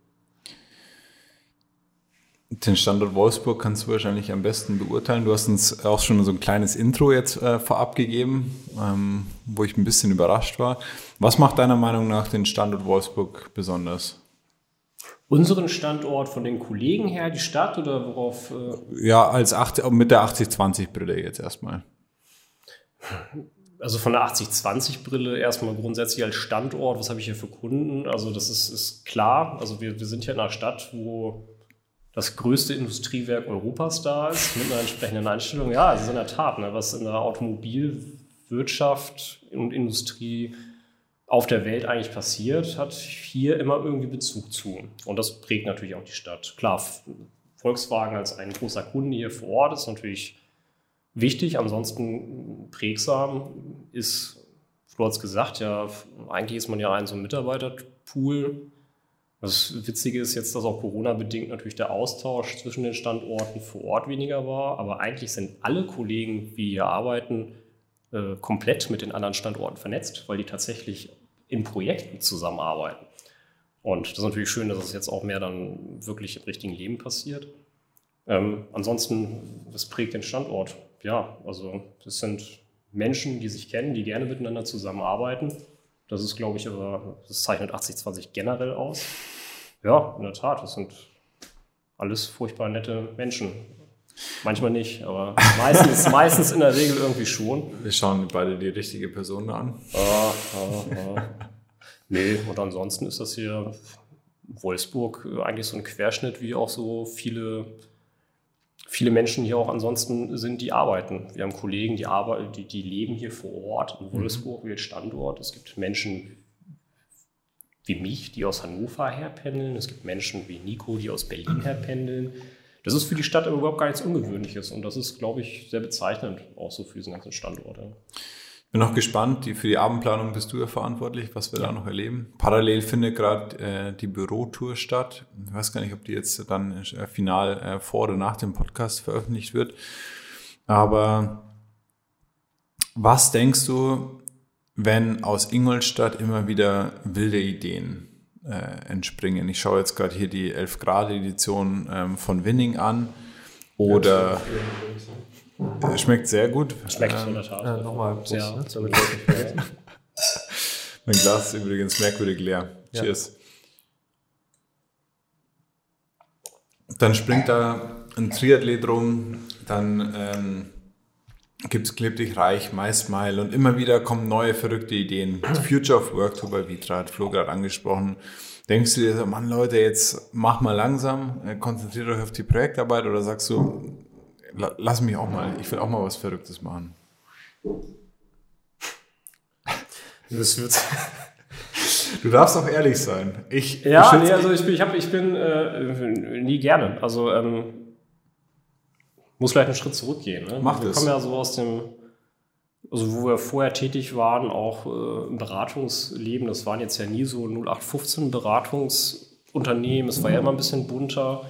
Den 2.50 2.76
Standort 2.76 3.14
Wolfsburg 3.14 3.60
kannst 3.60 3.86
du 3.86 3.92
wahrscheinlich 3.92 4.32
am 4.32 4.42
besten 4.42 4.78
beurteilen. 4.78 5.26
Du 5.26 5.32
hast 5.32 5.48
uns 5.48 5.84
auch 5.84 6.00
schon 6.00 6.24
so 6.24 6.30
ein 6.30 6.40
kleines 6.40 6.76
Intro 6.76 7.12
jetzt 7.12 7.42
äh, 7.42 7.58
vorab 7.58 7.94
gegeben, 7.94 8.56
ähm, 8.80 9.26
wo 9.44 9.64
ich 9.64 9.76
ein 9.76 9.84
bisschen 9.84 10.10
überrascht 10.10 10.58
war. 10.58 10.78
Was 11.18 11.38
macht 11.38 11.58
deiner 11.58 11.76
Meinung 11.76 12.08
nach 12.08 12.28
den 12.28 12.46
Standort 12.46 12.86
Wolfsburg 12.86 13.50
besonders? 13.52 14.18
Unseren 15.28 15.68
Standort 15.68 16.30
von 16.30 16.42
den 16.42 16.58
Kollegen 16.58 17.06
her, 17.06 17.28
die 17.28 17.38
Stadt 17.38 17.76
oder 17.76 18.06
worauf? 18.06 18.50
Äh 18.50 19.06
ja, 19.06 19.28
als 19.28 19.52
80, 19.52 19.90
mit 19.90 20.10
der 20.10 20.22
80-20-Brille 20.22 21.22
jetzt 21.22 21.40
erstmal. 21.40 21.84
Also 23.78 23.98
von 23.98 24.12
der 24.12 24.26
80-20-Brille 24.26 25.38
erstmal 25.38 25.74
grundsätzlich 25.74 26.24
als 26.24 26.34
Standort, 26.34 26.98
was 26.98 27.10
habe 27.10 27.20
ich 27.20 27.26
hier 27.26 27.34
für 27.34 27.46
Kunden? 27.46 28.08
Also 28.08 28.32
das 28.32 28.48
ist, 28.48 28.70
ist 28.70 29.04
klar. 29.04 29.58
Also 29.60 29.82
wir, 29.82 30.00
wir 30.00 30.06
sind 30.06 30.24
hier 30.24 30.32
in 30.32 30.40
einer 30.40 30.48
Stadt, 30.48 30.88
wo 30.94 31.46
das 32.18 32.34
größte 32.34 32.74
Industriewerk 32.74 33.46
Europas 33.46 34.02
da 34.02 34.30
ist, 34.30 34.56
mit 34.56 34.72
einer 34.72 34.80
entsprechenden 34.80 35.28
Einstellung. 35.28 35.70
Ja, 35.70 35.94
es 35.94 36.02
ist 36.02 36.08
in 36.08 36.16
der 36.16 36.26
Tat, 36.26 36.58
ne, 36.58 36.74
was 36.74 36.92
in 36.92 37.04
der 37.04 37.14
Automobilwirtschaft 37.14 39.46
und 39.52 39.72
Industrie 39.72 40.56
auf 41.28 41.46
der 41.46 41.64
Welt 41.64 41.84
eigentlich 41.84 42.12
passiert, 42.12 42.76
hat 42.76 42.92
hier 42.92 43.60
immer 43.60 43.84
irgendwie 43.84 44.08
Bezug 44.08 44.52
zu. 44.52 44.80
Und 45.04 45.16
das 45.16 45.40
prägt 45.40 45.66
natürlich 45.66 45.94
auch 45.94 46.02
die 46.02 46.10
Stadt. 46.10 46.54
Klar, 46.56 46.82
Volkswagen 47.54 48.16
als 48.16 48.36
ein 48.36 48.52
großer 48.52 48.82
Kunde 48.82 49.16
hier 49.16 49.30
vor 49.30 49.50
Ort 49.50 49.74
ist 49.74 49.86
natürlich 49.86 50.40
wichtig. 51.14 51.60
Ansonsten 51.60 52.68
prägsam 52.72 53.86
ist, 53.92 54.44
du 54.96 55.04
hast 55.04 55.20
gesagt, 55.20 55.60
ja, 55.60 55.86
eigentlich 56.28 56.56
ist 56.56 56.66
man 56.66 56.80
ja 56.80 56.92
ein 56.92 57.06
so 57.06 57.14
ein 57.14 57.22
Mitarbeiterpool 57.22 58.72
das 59.40 59.86
Witzige 59.86 60.20
ist 60.20 60.34
jetzt, 60.34 60.54
dass 60.54 60.64
auch 60.64 60.80
Corona-bedingt 60.80 61.48
natürlich 61.48 61.76
der 61.76 61.90
Austausch 61.90 62.56
zwischen 62.56 62.82
den 62.82 62.94
Standorten 62.94 63.60
vor 63.60 63.84
Ort 63.84 64.08
weniger 64.08 64.46
war. 64.46 64.78
Aber 64.78 65.00
eigentlich 65.00 65.32
sind 65.32 65.56
alle 65.60 65.86
Kollegen, 65.86 66.54
die 66.56 66.70
hier 66.70 66.86
arbeiten, 66.86 67.54
äh, 68.12 68.34
komplett 68.40 68.90
mit 68.90 69.02
den 69.02 69.12
anderen 69.12 69.34
Standorten 69.34 69.76
vernetzt, 69.76 70.28
weil 70.28 70.38
die 70.38 70.44
tatsächlich 70.44 71.10
in 71.46 71.62
Projekten 71.62 72.20
zusammenarbeiten. 72.20 73.06
Und 73.82 74.10
das 74.10 74.18
ist 74.18 74.24
natürlich 74.24 74.50
schön, 74.50 74.68
dass 74.68 74.84
es 74.84 74.92
jetzt 74.92 75.08
auch 75.08 75.22
mehr 75.22 75.40
dann 75.40 76.04
wirklich 76.04 76.36
im 76.36 76.42
richtigen 76.42 76.74
Leben 76.74 76.98
passiert. 76.98 77.46
Ähm, 78.26 78.66
ansonsten, 78.72 79.66
was 79.70 79.86
prägt 79.86 80.14
den 80.14 80.22
Standort? 80.22 80.76
Ja, 81.02 81.38
also 81.46 81.82
das 82.04 82.18
sind 82.18 82.60
Menschen, 82.92 83.40
die 83.40 83.48
sich 83.48 83.70
kennen, 83.70 83.94
die 83.94 84.02
gerne 84.02 84.26
miteinander 84.26 84.64
zusammenarbeiten. 84.64 85.52
Das 86.08 86.22
ist, 86.22 86.36
glaube 86.36 86.56
ich, 86.56 86.66
aber, 86.66 87.18
das 87.28 87.42
zeichnet 87.42 87.72
80-20 87.72 88.30
generell 88.32 88.72
aus. 88.72 89.02
Ja, 89.84 90.14
in 90.16 90.24
der 90.24 90.32
Tat, 90.32 90.62
das 90.62 90.74
sind 90.74 90.92
alles 91.96 92.26
furchtbar 92.26 92.68
nette 92.68 93.08
Menschen. 93.16 93.52
Manchmal 94.42 94.70
nicht, 94.70 95.04
aber 95.04 95.36
meistens, 95.58 96.10
meistens 96.10 96.50
in 96.50 96.60
der 96.60 96.74
Regel 96.74 96.96
irgendwie 96.96 97.26
schon. 97.26 97.84
Wir 97.84 97.92
schauen 97.92 98.26
beide 98.32 98.58
die 98.58 98.68
richtige 98.68 99.08
Person 99.08 99.50
an. 99.50 99.80
Ah, 99.92 100.32
ah, 100.54 100.84
ah. 100.96 101.22
Nee, 102.08 102.38
und 102.48 102.58
ansonsten 102.58 103.06
ist 103.06 103.20
das 103.20 103.34
hier 103.34 103.74
Wolfsburg 104.44 105.26
eigentlich 105.44 105.66
so 105.66 105.76
ein 105.76 105.84
Querschnitt, 105.84 106.40
wie 106.40 106.54
auch 106.54 106.68
so 106.68 107.04
viele, 107.04 107.66
viele 108.88 109.10
Menschen 109.10 109.44
hier 109.44 109.58
auch 109.58 109.68
ansonsten 109.68 110.36
sind, 110.38 110.62
die 110.62 110.72
arbeiten. 110.72 111.28
Wir 111.34 111.44
haben 111.44 111.52
Kollegen, 111.52 111.96
die, 111.96 112.06
arbeiten, 112.06 112.52
die, 112.52 112.66
die 112.66 112.82
leben 112.82 113.14
hier 113.14 113.30
vor 113.30 113.52
Ort 113.64 113.98
in 114.00 114.06
mhm. 114.06 114.12
Wolfsburg, 114.12 114.64
mhm. 114.64 114.78
Standort. 114.78 115.38
Es 115.40 115.52
gibt 115.52 115.76
Menschen 115.76 116.44
wie 117.84 118.00
mich, 118.00 118.32
die 118.32 118.44
aus 118.44 118.62
Hannover 118.62 119.10
herpendeln. 119.10 119.76
Es 119.76 119.88
gibt 119.88 120.04
Menschen 120.04 120.48
wie 120.48 120.58
Nico, 120.58 120.96
die 120.96 121.10
aus 121.10 121.28
Berlin 121.28 121.60
herpendeln. 121.62 122.32
Das 122.82 122.94
ist 122.94 123.04
für 123.04 123.14
die 123.14 123.22
Stadt 123.22 123.46
überhaupt 123.46 123.78
gar 123.78 123.86
nichts 123.86 124.00
Ungewöhnliches 124.00 124.70
und 124.70 124.82
das 124.82 124.96
ist, 124.96 125.18
glaube 125.18 125.42
ich, 125.42 125.68
sehr 125.70 125.80
bezeichnend 125.80 126.40
auch 126.56 126.70
so 126.70 126.84
für 126.84 126.98
diesen 126.98 127.12
ganzen 127.12 127.32
Standort. 127.32 127.76
Ja. 127.76 127.92
Bin 128.70 128.80
noch 128.82 128.94
gespannt, 128.94 129.46
die, 129.46 129.54
für 129.54 129.66
die 129.66 129.78
Abendplanung 129.78 130.34
bist 130.34 130.52
du 130.52 130.58
ja 130.58 130.66
verantwortlich, 130.66 131.30
was 131.34 131.52
wir 131.52 131.60
ja. 131.60 131.66
da 131.66 131.72
noch 131.72 131.86
erleben. 131.86 132.34
Parallel 132.36 132.82
findet 132.82 133.16
gerade 133.16 133.58
äh, 133.58 133.92
die 133.96 134.06
Bürotour 134.06 134.76
statt. 134.76 135.24
Ich 135.46 135.54
weiß 135.54 135.72
gar 135.72 135.80
nicht, 135.80 135.94
ob 135.94 136.04
die 136.04 136.12
jetzt 136.12 136.50
dann 136.50 136.82
äh, 136.82 137.06
final 137.06 137.60
äh, 137.60 137.80
vor 137.80 138.04
oder 138.04 138.18
nach 138.18 138.36
dem 138.36 138.52
Podcast 138.52 139.00
veröffentlicht 139.00 139.54
wird. 139.54 139.72
Aber 140.66 141.54
was 142.94 143.32
denkst 143.32 143.64
du, 143.64 144.20
wenn 144.76 145.24
aus 145.24 145.50
Ingolstadt 145.50 146.20
immer 146.20 146.46
wieder 146.46 146.92
wilde 147.04 147.40
Ideen 147.40 148.08
äh, 148.44 148.90
entspringen? 148.90 149.48
Ich 149.48 149.60
schaue 149.60 149.78
jetzt 149.78 149.96
gerade 149.96 150.14
hier 150.14 150.28
die 150.28 150.52
11 150.52 150.78
Grad 150.78 151.10
Edition 151.10 151.88
ähm, 151.90 152.18
von 152.18 152.44
Winning 152.44 152.76
an. 152.76 153.08
Oder... 153.78 154.32
Ja, 154.32 154.40
äh, 155.58 155.98
schmeckt 155.98 156.28
sehr 156.28 156.48
gut. 156.48 156.74
Schmeckt 156.88 157.14
ähm, 157.14 157.28
in 157.28 157.34
der 157.34 157.42
Tat. 157.42 157.64
Äh, 157.64 157.82
Nochmal 157.82 158.16
Prost, 158.16 158.32
ja. 158.32 158.50
ne? 158.56 158.64
mein 161.06 161.16
Glas 161.16 161.54
ist 161.54 161.62
übrigens 161.62 162.00
merkwürdig 162.00 162.38
leer. 162.38 162.76
Ja. 162.92 163.02
Cheers. 163.02 163.36
Dann 166.98 167.14
springt 167.14 167.48
da 167.48 168.06
ein 168.16 168.30
Triathlet 168.30 168.86
rum, 168.88 169.38
dann 169.66 170.14
ähm, 170.16 170.70
gibt 171.68 171.86
es 171.86 171.96
Kleb 171.96 172.16
dich 172.16 172.36
reich, 172.36 172.72
MySmile 172.72 173.40
und 173.40 173.52
immer 173.52 173.76
wieder 173.76 174.00
kommen 174.00 174.28
neue 174.28 174.54
verrückte 174.54 174.94
Ideen. 174.94 175.42
Future 175.68 175.98
of 175.98 176.14
Work, 176.14 176.36
Toba 176.36 176.68
Vitra 176.68 176.98
hat 176.98 177.10
Flo 177.10 177.30
gerade 177.30 177.50
angesprochen. 177.50 178.16
Denkst 178.68 178.94
du 178.94 179.00
dir 179.00 179.16
so, 179.16 179.26
Mann 179.26 179.48
Leute, 179.48 179.78
jetzt 179.78 180.34
mach 180.34 180.60
mal 180.60 180.72
langsam, 180.72 181.40
äh, 181.46 181.56
konzentriert 181.56 182.08
euch 182.08 182.22
auf 182.22 182.32
die 182.32 182.42
Projektarbeit 182.42 183.06
oder 183.06 183.22
sagst 183.22 183.48
du, 183.50 183.87
lass 184.78 185.00
mich 185.00 185.16
auch 185.16 185.28
mal, 185.28 185.54
ich 185.60 185.70
will 185.70 185.78
auch 185.78 185.88
mal 185.88 186.02
was 186.02 186.16
Verrücktes 186.16 186.62
machen. 186.62 186.94
Das 190.30 190.60
wird. 190.60 190.78
Du 192.22 192.30
darfst 192.30 192.56
auch 192.56 192.66
ehrlich 192.66 192.98
sein. 192.98 193.44
Ich, 193.50 193.84
ja, 193.84 194.16
nee, 194.16 194.32
also 194.32 194.50
ich 194.50 194.64
bin, 194.64 194.74
ich, 194.74 194.80
hab, 194.80 194.94
ich 194.94 195.10
bin 195.10 195.36
äh, 195.36 196.40
nie 196.42 196.58
gerne. 196.58 197.00
Also 197.02 197.30
ähm, 197.30 197.64
muss 199.38 199.52
vielleicht 199.52 199.68
einen 199.68 199.76
Schritt 199.76 199.94
zurückgehen. 199.94 200.46
Ne? 200.46 200.58
Mach 200.60 200.80
wir 200.80 200.88
das. 200.88 200.96
kommen 200.96 201.08
ja 201.08 201.20
so 201.20 201.34
aus 201.34 201.54
dem, 201.54 201.82
also 202.90 203.14
wo 203.14 203.26
wir 203.28 203.38
vorher 203.38 203.72
tätig 203.72 204.16
waren, 204.16 204.50
auch 204.50 204.86
äh, 204.86 205.28
im 205.28 205.38
Beratungsleben. 205.38 206.48
Das 206.48 206.66
waren 206.66 206.80
jetzt 206.80 206.98
ja 206.98 207.06
nie 207.06 207.24
so 207.24 207.46
0815 207.46 208.30
Beratungsunternehmen. 208.30 210.08
Es 210.08 210.22
war 210.22 210.30
ja 210.30 210.40
immer 210.40 210.50
ein 210.50 210.56
bisschen 210.56 210.86
bunter. 210.86 211.44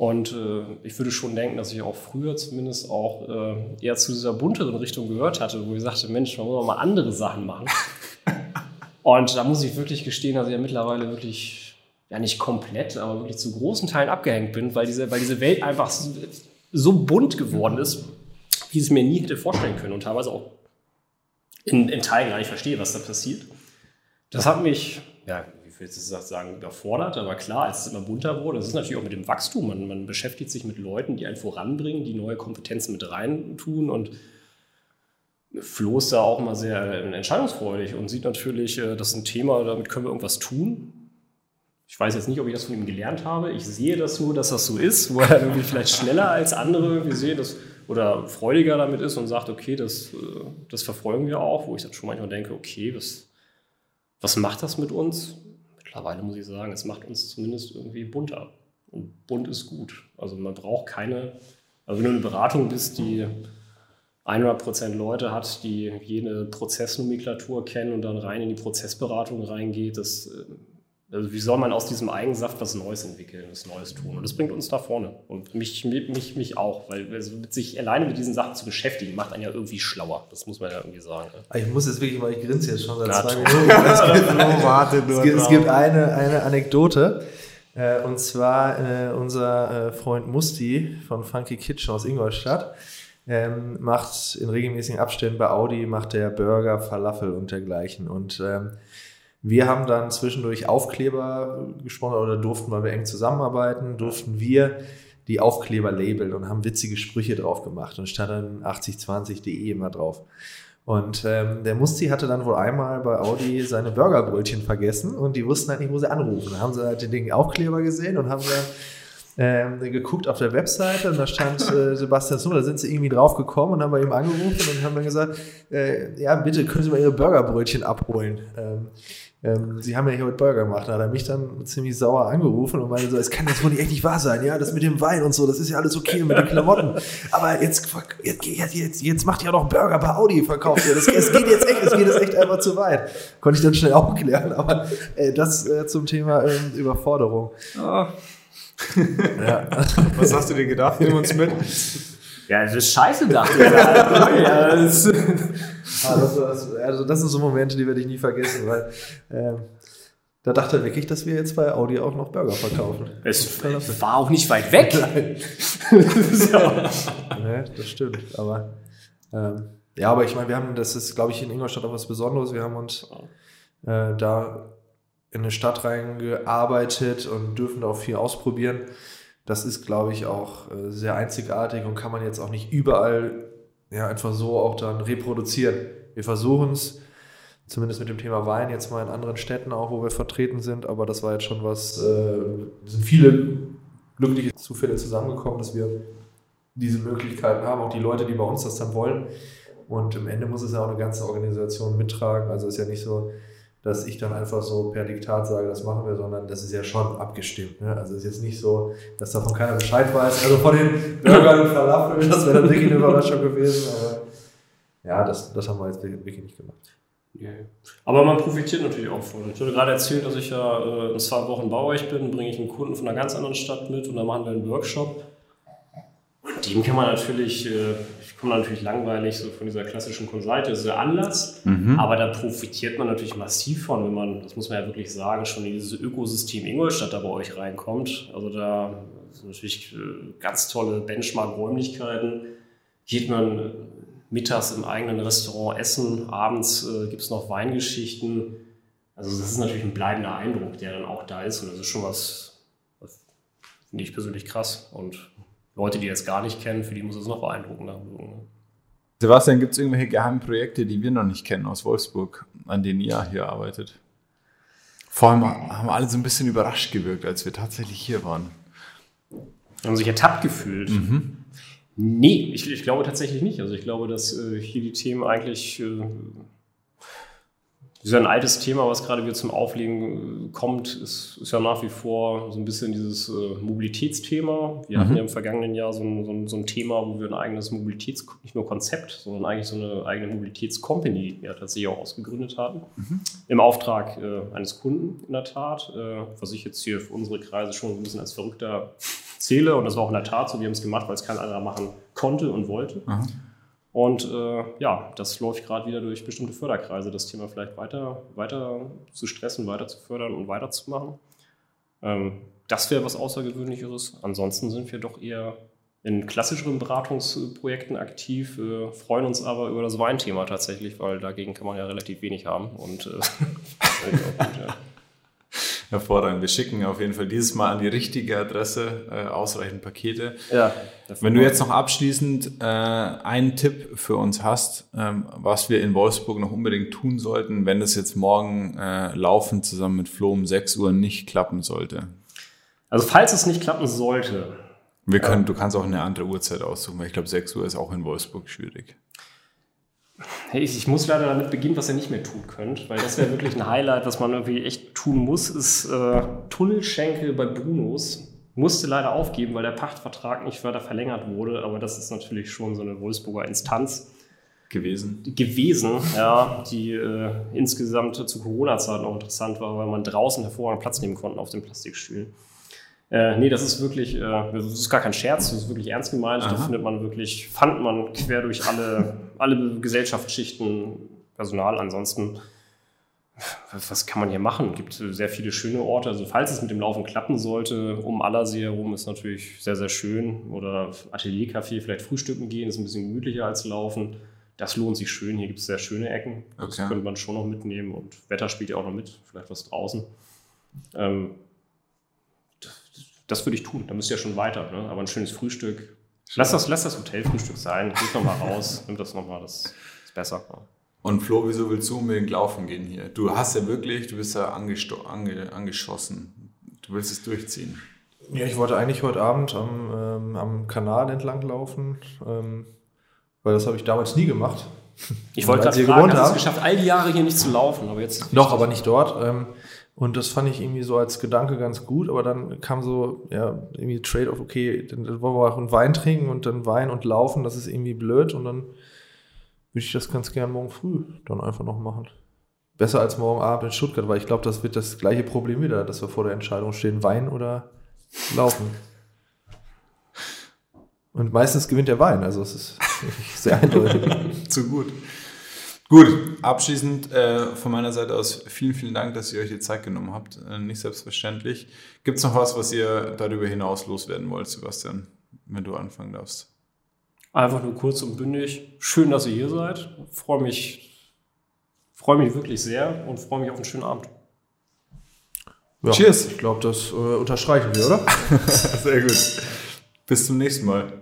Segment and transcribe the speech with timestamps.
[0.00, 4.12] Und äh, ich würde schon denken, dass ich auch früher zumindest auch äh, eher zu
[4.12, 7.44] dieser bunteren Richtung gehört hatte, wo ich sagte, Mensch, man muss auch mal andere Sachen
[7.44, 7.66] machen.
[9.02, 11.74] Und da muss ich wirklich gestehen, dass ich ja mittlerweile wirklich,
[12.08, 15.62] ja nicht komplett, aber wirklich zu großen Teilen abgehängt bin, weil diese, weil diese Welt
[15.62, 16.14] einfach so,
[16.72, 18.06] so bunt geworden ist,
[18.70, 20.50] wie ich es mir nie hätte vorstellen können und teilweise auch
[21.64, 23.42] in, in Teilen gar nicht verstehe, was da passiert.
[24.30, 25.44] Das hat mich, ja,
[25.80, 29.12] will jetzt sagen, überfordert, aber klar, es immer bunter wurde, das ist natürlich auch mit
[29.12, 29.68] dem Wachstum.
[29.68, 34.10] Man, man beschäftigt sich mit Leuten, die einen voranbringen, die neue Kompetenzen mit reintun und
[35.58, 39.64] Flo ist da auch immer sehr entscheidungsfreudig und sieht natürlich, äh, das ist ein Thema,
[39.64, 40.92] damit können wir irgendwas tun.
[41.88, 43.50] Ich weiß jetzt nicht, ob ich das von ihm gelernt habe.
[43.50, 46.94] Ich sehe das so, dass das so ist, wo er irgendwie vielleicht schneller als andere
[46.94, 47.56] irgendwie sehen das,
[47.88, 51.82] oder freudiger damit ist und sagt, okay, das, äh, das verfolgen wir auch, wo ich
[51.82, 53.28] dann schon manchmal denke, okay, was,
[54.20, 55.36] was macht das mit uns?
[55.90, 58.52] Mittlerweile muss ich sagen, es macht uns zumindest irgendwie bunter.
[58.92, 60.08] Und bunt ist gut.
[60.16, 61.32] Also man braucht keine,
[61.84, 63.26] also wenn du eine Beratung bist, die
[64.24, 70.26] 100% Leute hat, die jede Prozessnomenklatur kennen und dann rein in die Prozessberatung reingeht, das
[70.26, 70.44] äh,
[71.12, 74.16] also wie soll man aus diesem Eigensaft was Neues entwickeln, was Neues tun?
[74.16, 75.16] Und das bringt uns da vorne.
[75.26, 79.32] Und mich, mich, mich auch, weil also sich alleine mit diesen Sachen zu beschäftigen, macht
[79.32, 80.26] einen ja irgendwie schlauer.
[80.30, 81.30] Das muss man ja irgendwie sagen.
[81.34, 81.60] Ne?
[81.60, 83.70] Ich muss jetzt wirklich mal, ich grinse jetzt schon seit zwei Minuten.
[83.70, 87.26] es, gibt, es, gibt, es gibt eine, eine Anekdote.
[87.74, 92.74] Äh, und zwar äh, unser äh, Freund Musti von Funky Kitchen aus Ingolstadt
[93.26, 98.08] ähm, macht in regelmäßigen Abständen bei Audi macht der Burger, Falafel und dergleichen.
[98.08, 98.72] Und ähm,
[99.42, 104.78] wir haben dann zwischendurch Aufkleber gesponsert oder durften, weil wir eng zusammenarbeiten, durften wir
[105.28, 110.22] die Aufkleber labeln und haben witzige Sprüche drauf gemacht und stand dann 8020.de immer drauf.
[110.84, 115.46] Und ähm, der Musti hatte dann wohl einmal bei Audi seine Burgerbrötchen vergessen und die
[115.46, 116.52] wussten halt nicht, wo sie anrufen.
[116.52, 118.64] Da haben sie halt den Aufkleber gesehen und haben dann
[119.82, 123.08] ähm, geguckt auf der Webseite und da stand äh, Sebastian Sohn, da sind sie irgendwie
[123.08, 125.38] drauf gekommen und haben bei ihm angerufen und haben dann gesagt,
[125.70, 128.40] äh, ja, bitte können Sie mal Ihre Burgerbrötchen abholen.
[128.58, 128.88] Ähm,
[129.42, 130.86] ähm, sie haben ja hier heute Burger gemacht.
[130.86, 133.72] Da hat er mich dann ziemlich sauer angerufen und meinte so, es kann jetzt wohl
[133.78, 135.96] echt nicht wahr sein, ja, das mit dem Wein und so, das ist ja alles
[135.96, 137.00] okay mit den Klamotten.
[137.30, 137.88] Aber jetzt,
[138.22, 140.86] jetzt, jetzt, jetzt macht ja noch Burger bei Audi verkauft.
[140.86, 143.10] Ja, das, es geht jetzt echt, es geht jetzt echt einfach zu weit.
[143.40, 147.52] Konnte ich dann schnell aufklären, aber äh, das äh, zum Thema äh, Überforderung.
[147.78, 148.06] Oh.
[149.42, 149.66] ja.
[150.16, 151.00] Was hast du dir gedacht?
[151.00, 151.50] Nimm uns mit.
[152.50, 154.42] Ja, das ist scheiße, dachte ich.
[154.42, 155.06] ja, das
[156.04, 158.90] also, das, also das sind so Momente, die werde ich nie vergessen, weil
[159.30, 159.62] ähm,
[160.42, 163.08] da dachte er wirklich, dass wir jetzt bei Audi auch noch Burger verkaufen.
[163.22, 163.62] Es
[164.00, 164.92] war auch nicht weit weg.
[166.32, 166.58] so.
[167.38, 168.74] ne, das stimmt, aber
[169.32, 172.08] ähm, ja, aber ich meine, wir haben, das ist, glaube ich, in Ingolstadt auch was
[172.08, 172.52] Besonderes.
[172.52, 173.08] Wir haben uns
[173.86, 174.72] äh, da
[175.30, 178.86] in eine Stadt reingearbeitet und dürfen da auch viel ausprobieren.
[179.50, 183.48] Das ist, glaube ich, auch äh, sehr einzigartig und kann man jetzt auch nicht überall
[183.90, 185.74] ja, einfach so auch dann reproduzieren.
[186.14, 187.00] Wir versuchen es,
[187.66, 190.86] zumindest mit dem Thema Wein, jetzt mal in anderen Städten auch, wo wir vertreten sind,
[190.86, 192.38] aber das war jetzt schon was, äh,
[192.84, 193.58] sind viele
[194.14, 195.88] glückliche Zufälle zusammengekommen, dass wir
[196.76, 199.26] diese Möglichkeiten haben, auch die Leute, die bei uns das dann wollen.
[199.88, 202.52] Und im Ende muss es ja auch eine ganze Organisation mittragen.
[202.52, 203.32] Also ist ja nicht so,
[203.82, 206.84] dass ich dann einfach so per Diktat sage, das machen wir, sondern das ist ja
[206.84, 207.80] schon abgestimmt.
[207.80, 207.96] Ne?
[207.96, 210.44] Also ist jetzt nicht so, dass davon keiner Bescheid weiß.
[210.44, 213.94] Also von den Burgern und Falafeln, das wäre dann wirklich eine Überraschung gewesen.
[213.96, 214.22] Aber
[215.02, 216.76] ja, das, das haben wir jetzt wirklich nicht gemacht.
[218.04, 219.50] Aber man profitiert natürlich auch von.
[219.50, 222.50] Ich hatte gerade erzählt, dass ich ja äh, in zwei Wochen bei euch bin, bringe
[222.50, 225.22] ich einen Kunden von einer ganz anderen Stadt mit und dann machen wir einen Workshop.
[226.68, 230.80] Dem kann man natürlich, äh, ich komme natürlich langweilig so von dieser klassischen Consulting, das
[230.80, 231.98] ist der Anlass, mhm.
[231.98, 235.44] aber da profitiert man natürlich massiv von, wenn man, das muss man ja wirklich sagen,
[235.44, 238.30] schon in dieses Ökosystem Ingolstadt da bei euch reinkommt.
[238.34, 242.42] Also da sind natürlich äh, ganz tolle Benchmark-Räumlichkeiten.
[243.06, 243.72] Geht man
[244.30, 248.56] mittags im eigenen Restaurant essen, abends äh, gibt es noch Weingeschichten.
[249.16, 251.86] Also das ist natürlich ein bleibender Eindruck, der dann auch da ist und das ist
[251.86, 252.62] schon was,
[253.00, 253.20] was
[253.90, 255.30] finde ich persönlich krass und
[255.76, 258.26] Leute, die das gar nicht kennen, für die muss es noch beeindruckender wirken.
[258.26, 258.46] Ne?
[259.20, 263.00] Sebastian, gibt es irgendwelche geheimen Projekte, die wir noch nicht kennen aus Wolfsburg, an denen
[263.00, 263.98] ihr hier arbeitet?
[265.08, 268.50] Vor allem haben alle so ein bisschen überrascht gewirkt, als wir tatsächlich hier waren.
[269.84, 270.88] Haben sich ertappt gefühlt.
[270.88, 271.36] Mhm.
[271.96, 273.60] Nee, ich, ich, glaube tatsächlich nicht.
[273.60, 276.00] Also ich glaube, dass äh, hier die Themen eigentlich äh,
[278.02, 281.60] das ist ein altes Thema, was gerade wieder zum Auflegen äh, kommt, ist, ist ja
[281.60, 284.80] nach wie vor so ein bisschen dieses äh, Mobilitätsthema.
[284.88, 285.02] Wir mhm.
[285.02, 287.34] hatten ja im vergangenen Jahr so ein, so, ein, so ein, Thema, wo wir ein
[287.34, 292.56] eigenes Mobilitäts-, nicht nur Konzept, sondern eigentlich so eine eigene Mobilitätscompany ja tatsächlich auch ausgegründet
[292.56, 292.80] haben.
[292.96, 293.20] Mhm.
[293.48, 297.38] Im Auftrag äh, eines Kunden in der Tat, äh, was ich jetzt hier für unsere
[297.38, 298.94] Kreise schon ein bisschen als verrückter
[299.38, 299.76] zähle.
[299.76, 300.58] Und das war auch in der Tat so.
[300.58, 303.02] Wir haben es gemacht, weil es kein anderer machen konnte und wollte.
[303.04, 303.49] Mhm.
[303.92, 308.90] Und äh, ja, das läuft gerade wieder durch bestimmte Förderkreise, das Thema vielleicht weiter, weiter
[309.12, 311.18] zu stressen, weiter zu fördern und weiterzumachen.
[312.02, 314.18] Ähm, das wäre was Außergewöhnlicheres.
[314.22, 315.56] Ansonsten sind wir doch eher
[316.02, 321.66] in klassischeren Beratungsprojekten aktiv, äh, freuen uns aber über das Weinthema tatsächlich, weil dagegen kann
[321.66, 322.70] man ja relativ wenig haben.
[322.76, 323.20] Und äh.
[325.90, 326.40] Hervorragend.
[326.40, 330.36] Wir schicken auf jeden Fall dieses Mal an die richtige Adresse äh, ausreichend Pakete.
[330.52, 330.72] Ja,
[331.20, 335.92] Wenn du jetzt noch abschließend äh, einen Tipp für uns hast, ähm, was wir in
[335.92, 340.46] Wolfsburg noch unbedingt tun sollten, wenn es jetzt morgen äh, laufen zusammen mit Flo um
[340.46, 342.06] 6 Uhr nicht klappen sollte.
[342.88, 344.56] Also falls es nicht klappen sollte.
[345.06, 347.74] Wir können, Du kannst auch eine andere Uhrzeit aussuchen, weil ich glaube 6 Uhr ist
[347.74, 348.94] auch in Wolfsburg schwierig.
[350.50, 353.30] Hey, ich muss leider damit beginnen, was ihr nicht mehr tun könnt, weil das wäre
[353.30, 358.26] wirklich ein Highlight, was man irgendwie echt tun muss, ist äh, Tunnelschenkel bei Brunos.
[358.54, 362.74] Musste leider aufgeben, weil der Pachtvertrag nicht weiter verlängert wurde, aber das ist natürlich schon
[362.74, 364.10] so eine Wolfsburger Instanz
[364.68, 365.22] gewesen.
[365.36, 371.00] Gewesen, ja, die äh, insgesamt zu Corona-Zeiten auch interessant war, weil man draußen hervorragend Platz
[371.00, 372.34] nehmen konnte auf den Plastikstühlen.
[373.10, 376.12] Äh, nee, das ist wirklich, äh, das ist gar kein Scherz, das ist wirklich ernst
[376.12, 376.44] gemeint.
[376.44, 376.52] Aha.
[376.52, 381.78] Da findet man wirklich, fand man quer durch alle, alle Gesellschaftsschichten Personal.
[381.78, 382.38] Ansonsten,
[383.72, 384.70] was, kann man hier machen?
[384.70, 386.10] Es gibt sehr viele schöne Orte.
[386.10, 389.88] Also falls es mit dem Laufen klappen sollte, um Allersee herum ist natürlich sehr, sehr
[389.88, 390.50] schön.
[390.50, 394.16] Oder Ateliercafé, vielleicht frühstücken gehen, ist ein bisschen gemütlicher als Laufen.
[394.56, 395.36] Das lohnt sich schön.
[395.36, 396.44] Hier gibt es sehr schöne Ecken.
[396.58, 396.86] Das okay.
[396.86, 397.92] könnte man schon noch mitnehmen.
[397.92, 400.04] Und Wetter spielt ja auch noch mit, vielleicht was draußen.
[400.94, 401.30] Ähm,
[403.30, 403.84] das würde ich tun.
[403.86, 404.70] Da müsst ihr ja schon weiter.
[404.70, 404.88] Ne?
[404.88, 405.96] Aber ein schönes Frühstück.
[406.36, 407.92] Lass das, lass das Hotelfrühstück sein.
[407.92, 408.84] Geht nochmal raus.
[408.86, 409.40] Nimm das nochmal.
[409.40, 410.42] Das ist besser.
[411.02, 413.08] Und Flo, wieso willst du unbedingt laufen gehen hier?
[413.08, 414.76] Du hast ja wirklich, du bist ja ange
[415.52, 416.54] angeschossen.
[416.82, 417.80] Du willst es durchziehen.
[418.32, 422.66] Ja, ich wollte eigentlich heute Abend am, ähm, am Kanal entlang laufen, ähm,
[423.42, 424.66] weil das habe ich damals nie gemacht.
[425.34, 428.02] Ich wollte gerade fragen, hast es geschafft, all die Jahre hier nicht zu laufen, aber
[428.02, 428.32] jetzt...
[428.32, 429.20] Noch, aber nicht dort.
[429.24, 429.46] Ähm,
[430.00, 433.68] und das fand ich irgendwie so als Gedanke ganz gut, aber dann kam so, ja,
[433.72, 437.44] irgendwie Trade-off, okay, dann wollen wir auch einen Wein trinken und dann Wein und laufen,
[437.44, 441.66] das ist irgendwie blöd und dann würde ich das ganz gern morgen früh dann einfach
[441.66, 442.08] noch machen.
[442.78, 445.84] Besser als morgen Abend in Stuttgart, weil ich glaube, das wird das gleiche Problem wieder,
[445.84, 447.68] dass wir vor der Entscheidung stehen, Wein oder
[448.34, 448.70] Laufen.
[451.12, 452.78] Und meistens gewinnt der Wein, also es ist
[453.36, 454.48] sehr eindeutig.
[454.48, 454.86] Zu gut.
[455.90, 456.06] Gut,
[456.40, 460.12] abschließend äh, von meiner Seite aus vielen, vielen Dank, dass ihr euch die Zeit genommen
[460.12, 460.38] habt.
[460.48, 461.66] Äh, nicht selbstverständlich.
[462.04, 465.08] Gibt es noch was, was ihr darüber hinaus loswerden wollt, Sebastian,
[465.46, 466.54] wenn du anfangen darfst?
[467.32, 468.76] Einfach nur kurz und bündig.
[468.78, 469.90] Schön, dass ihr hier seid.
[470.12, 471.12] Freue mich,
[471.92, 474.08] freue mich wirklich sehr und freue mich auf einen schönen Abend.
[475.82, 476.26] Ja, Cheers.
[476.26, 478.06] Ich glaube, das äh, unterstreichen wir, oder?
[478.80, 479.42] sehr gut.
[480.06, 480.99] Bis zum nächsten Mal.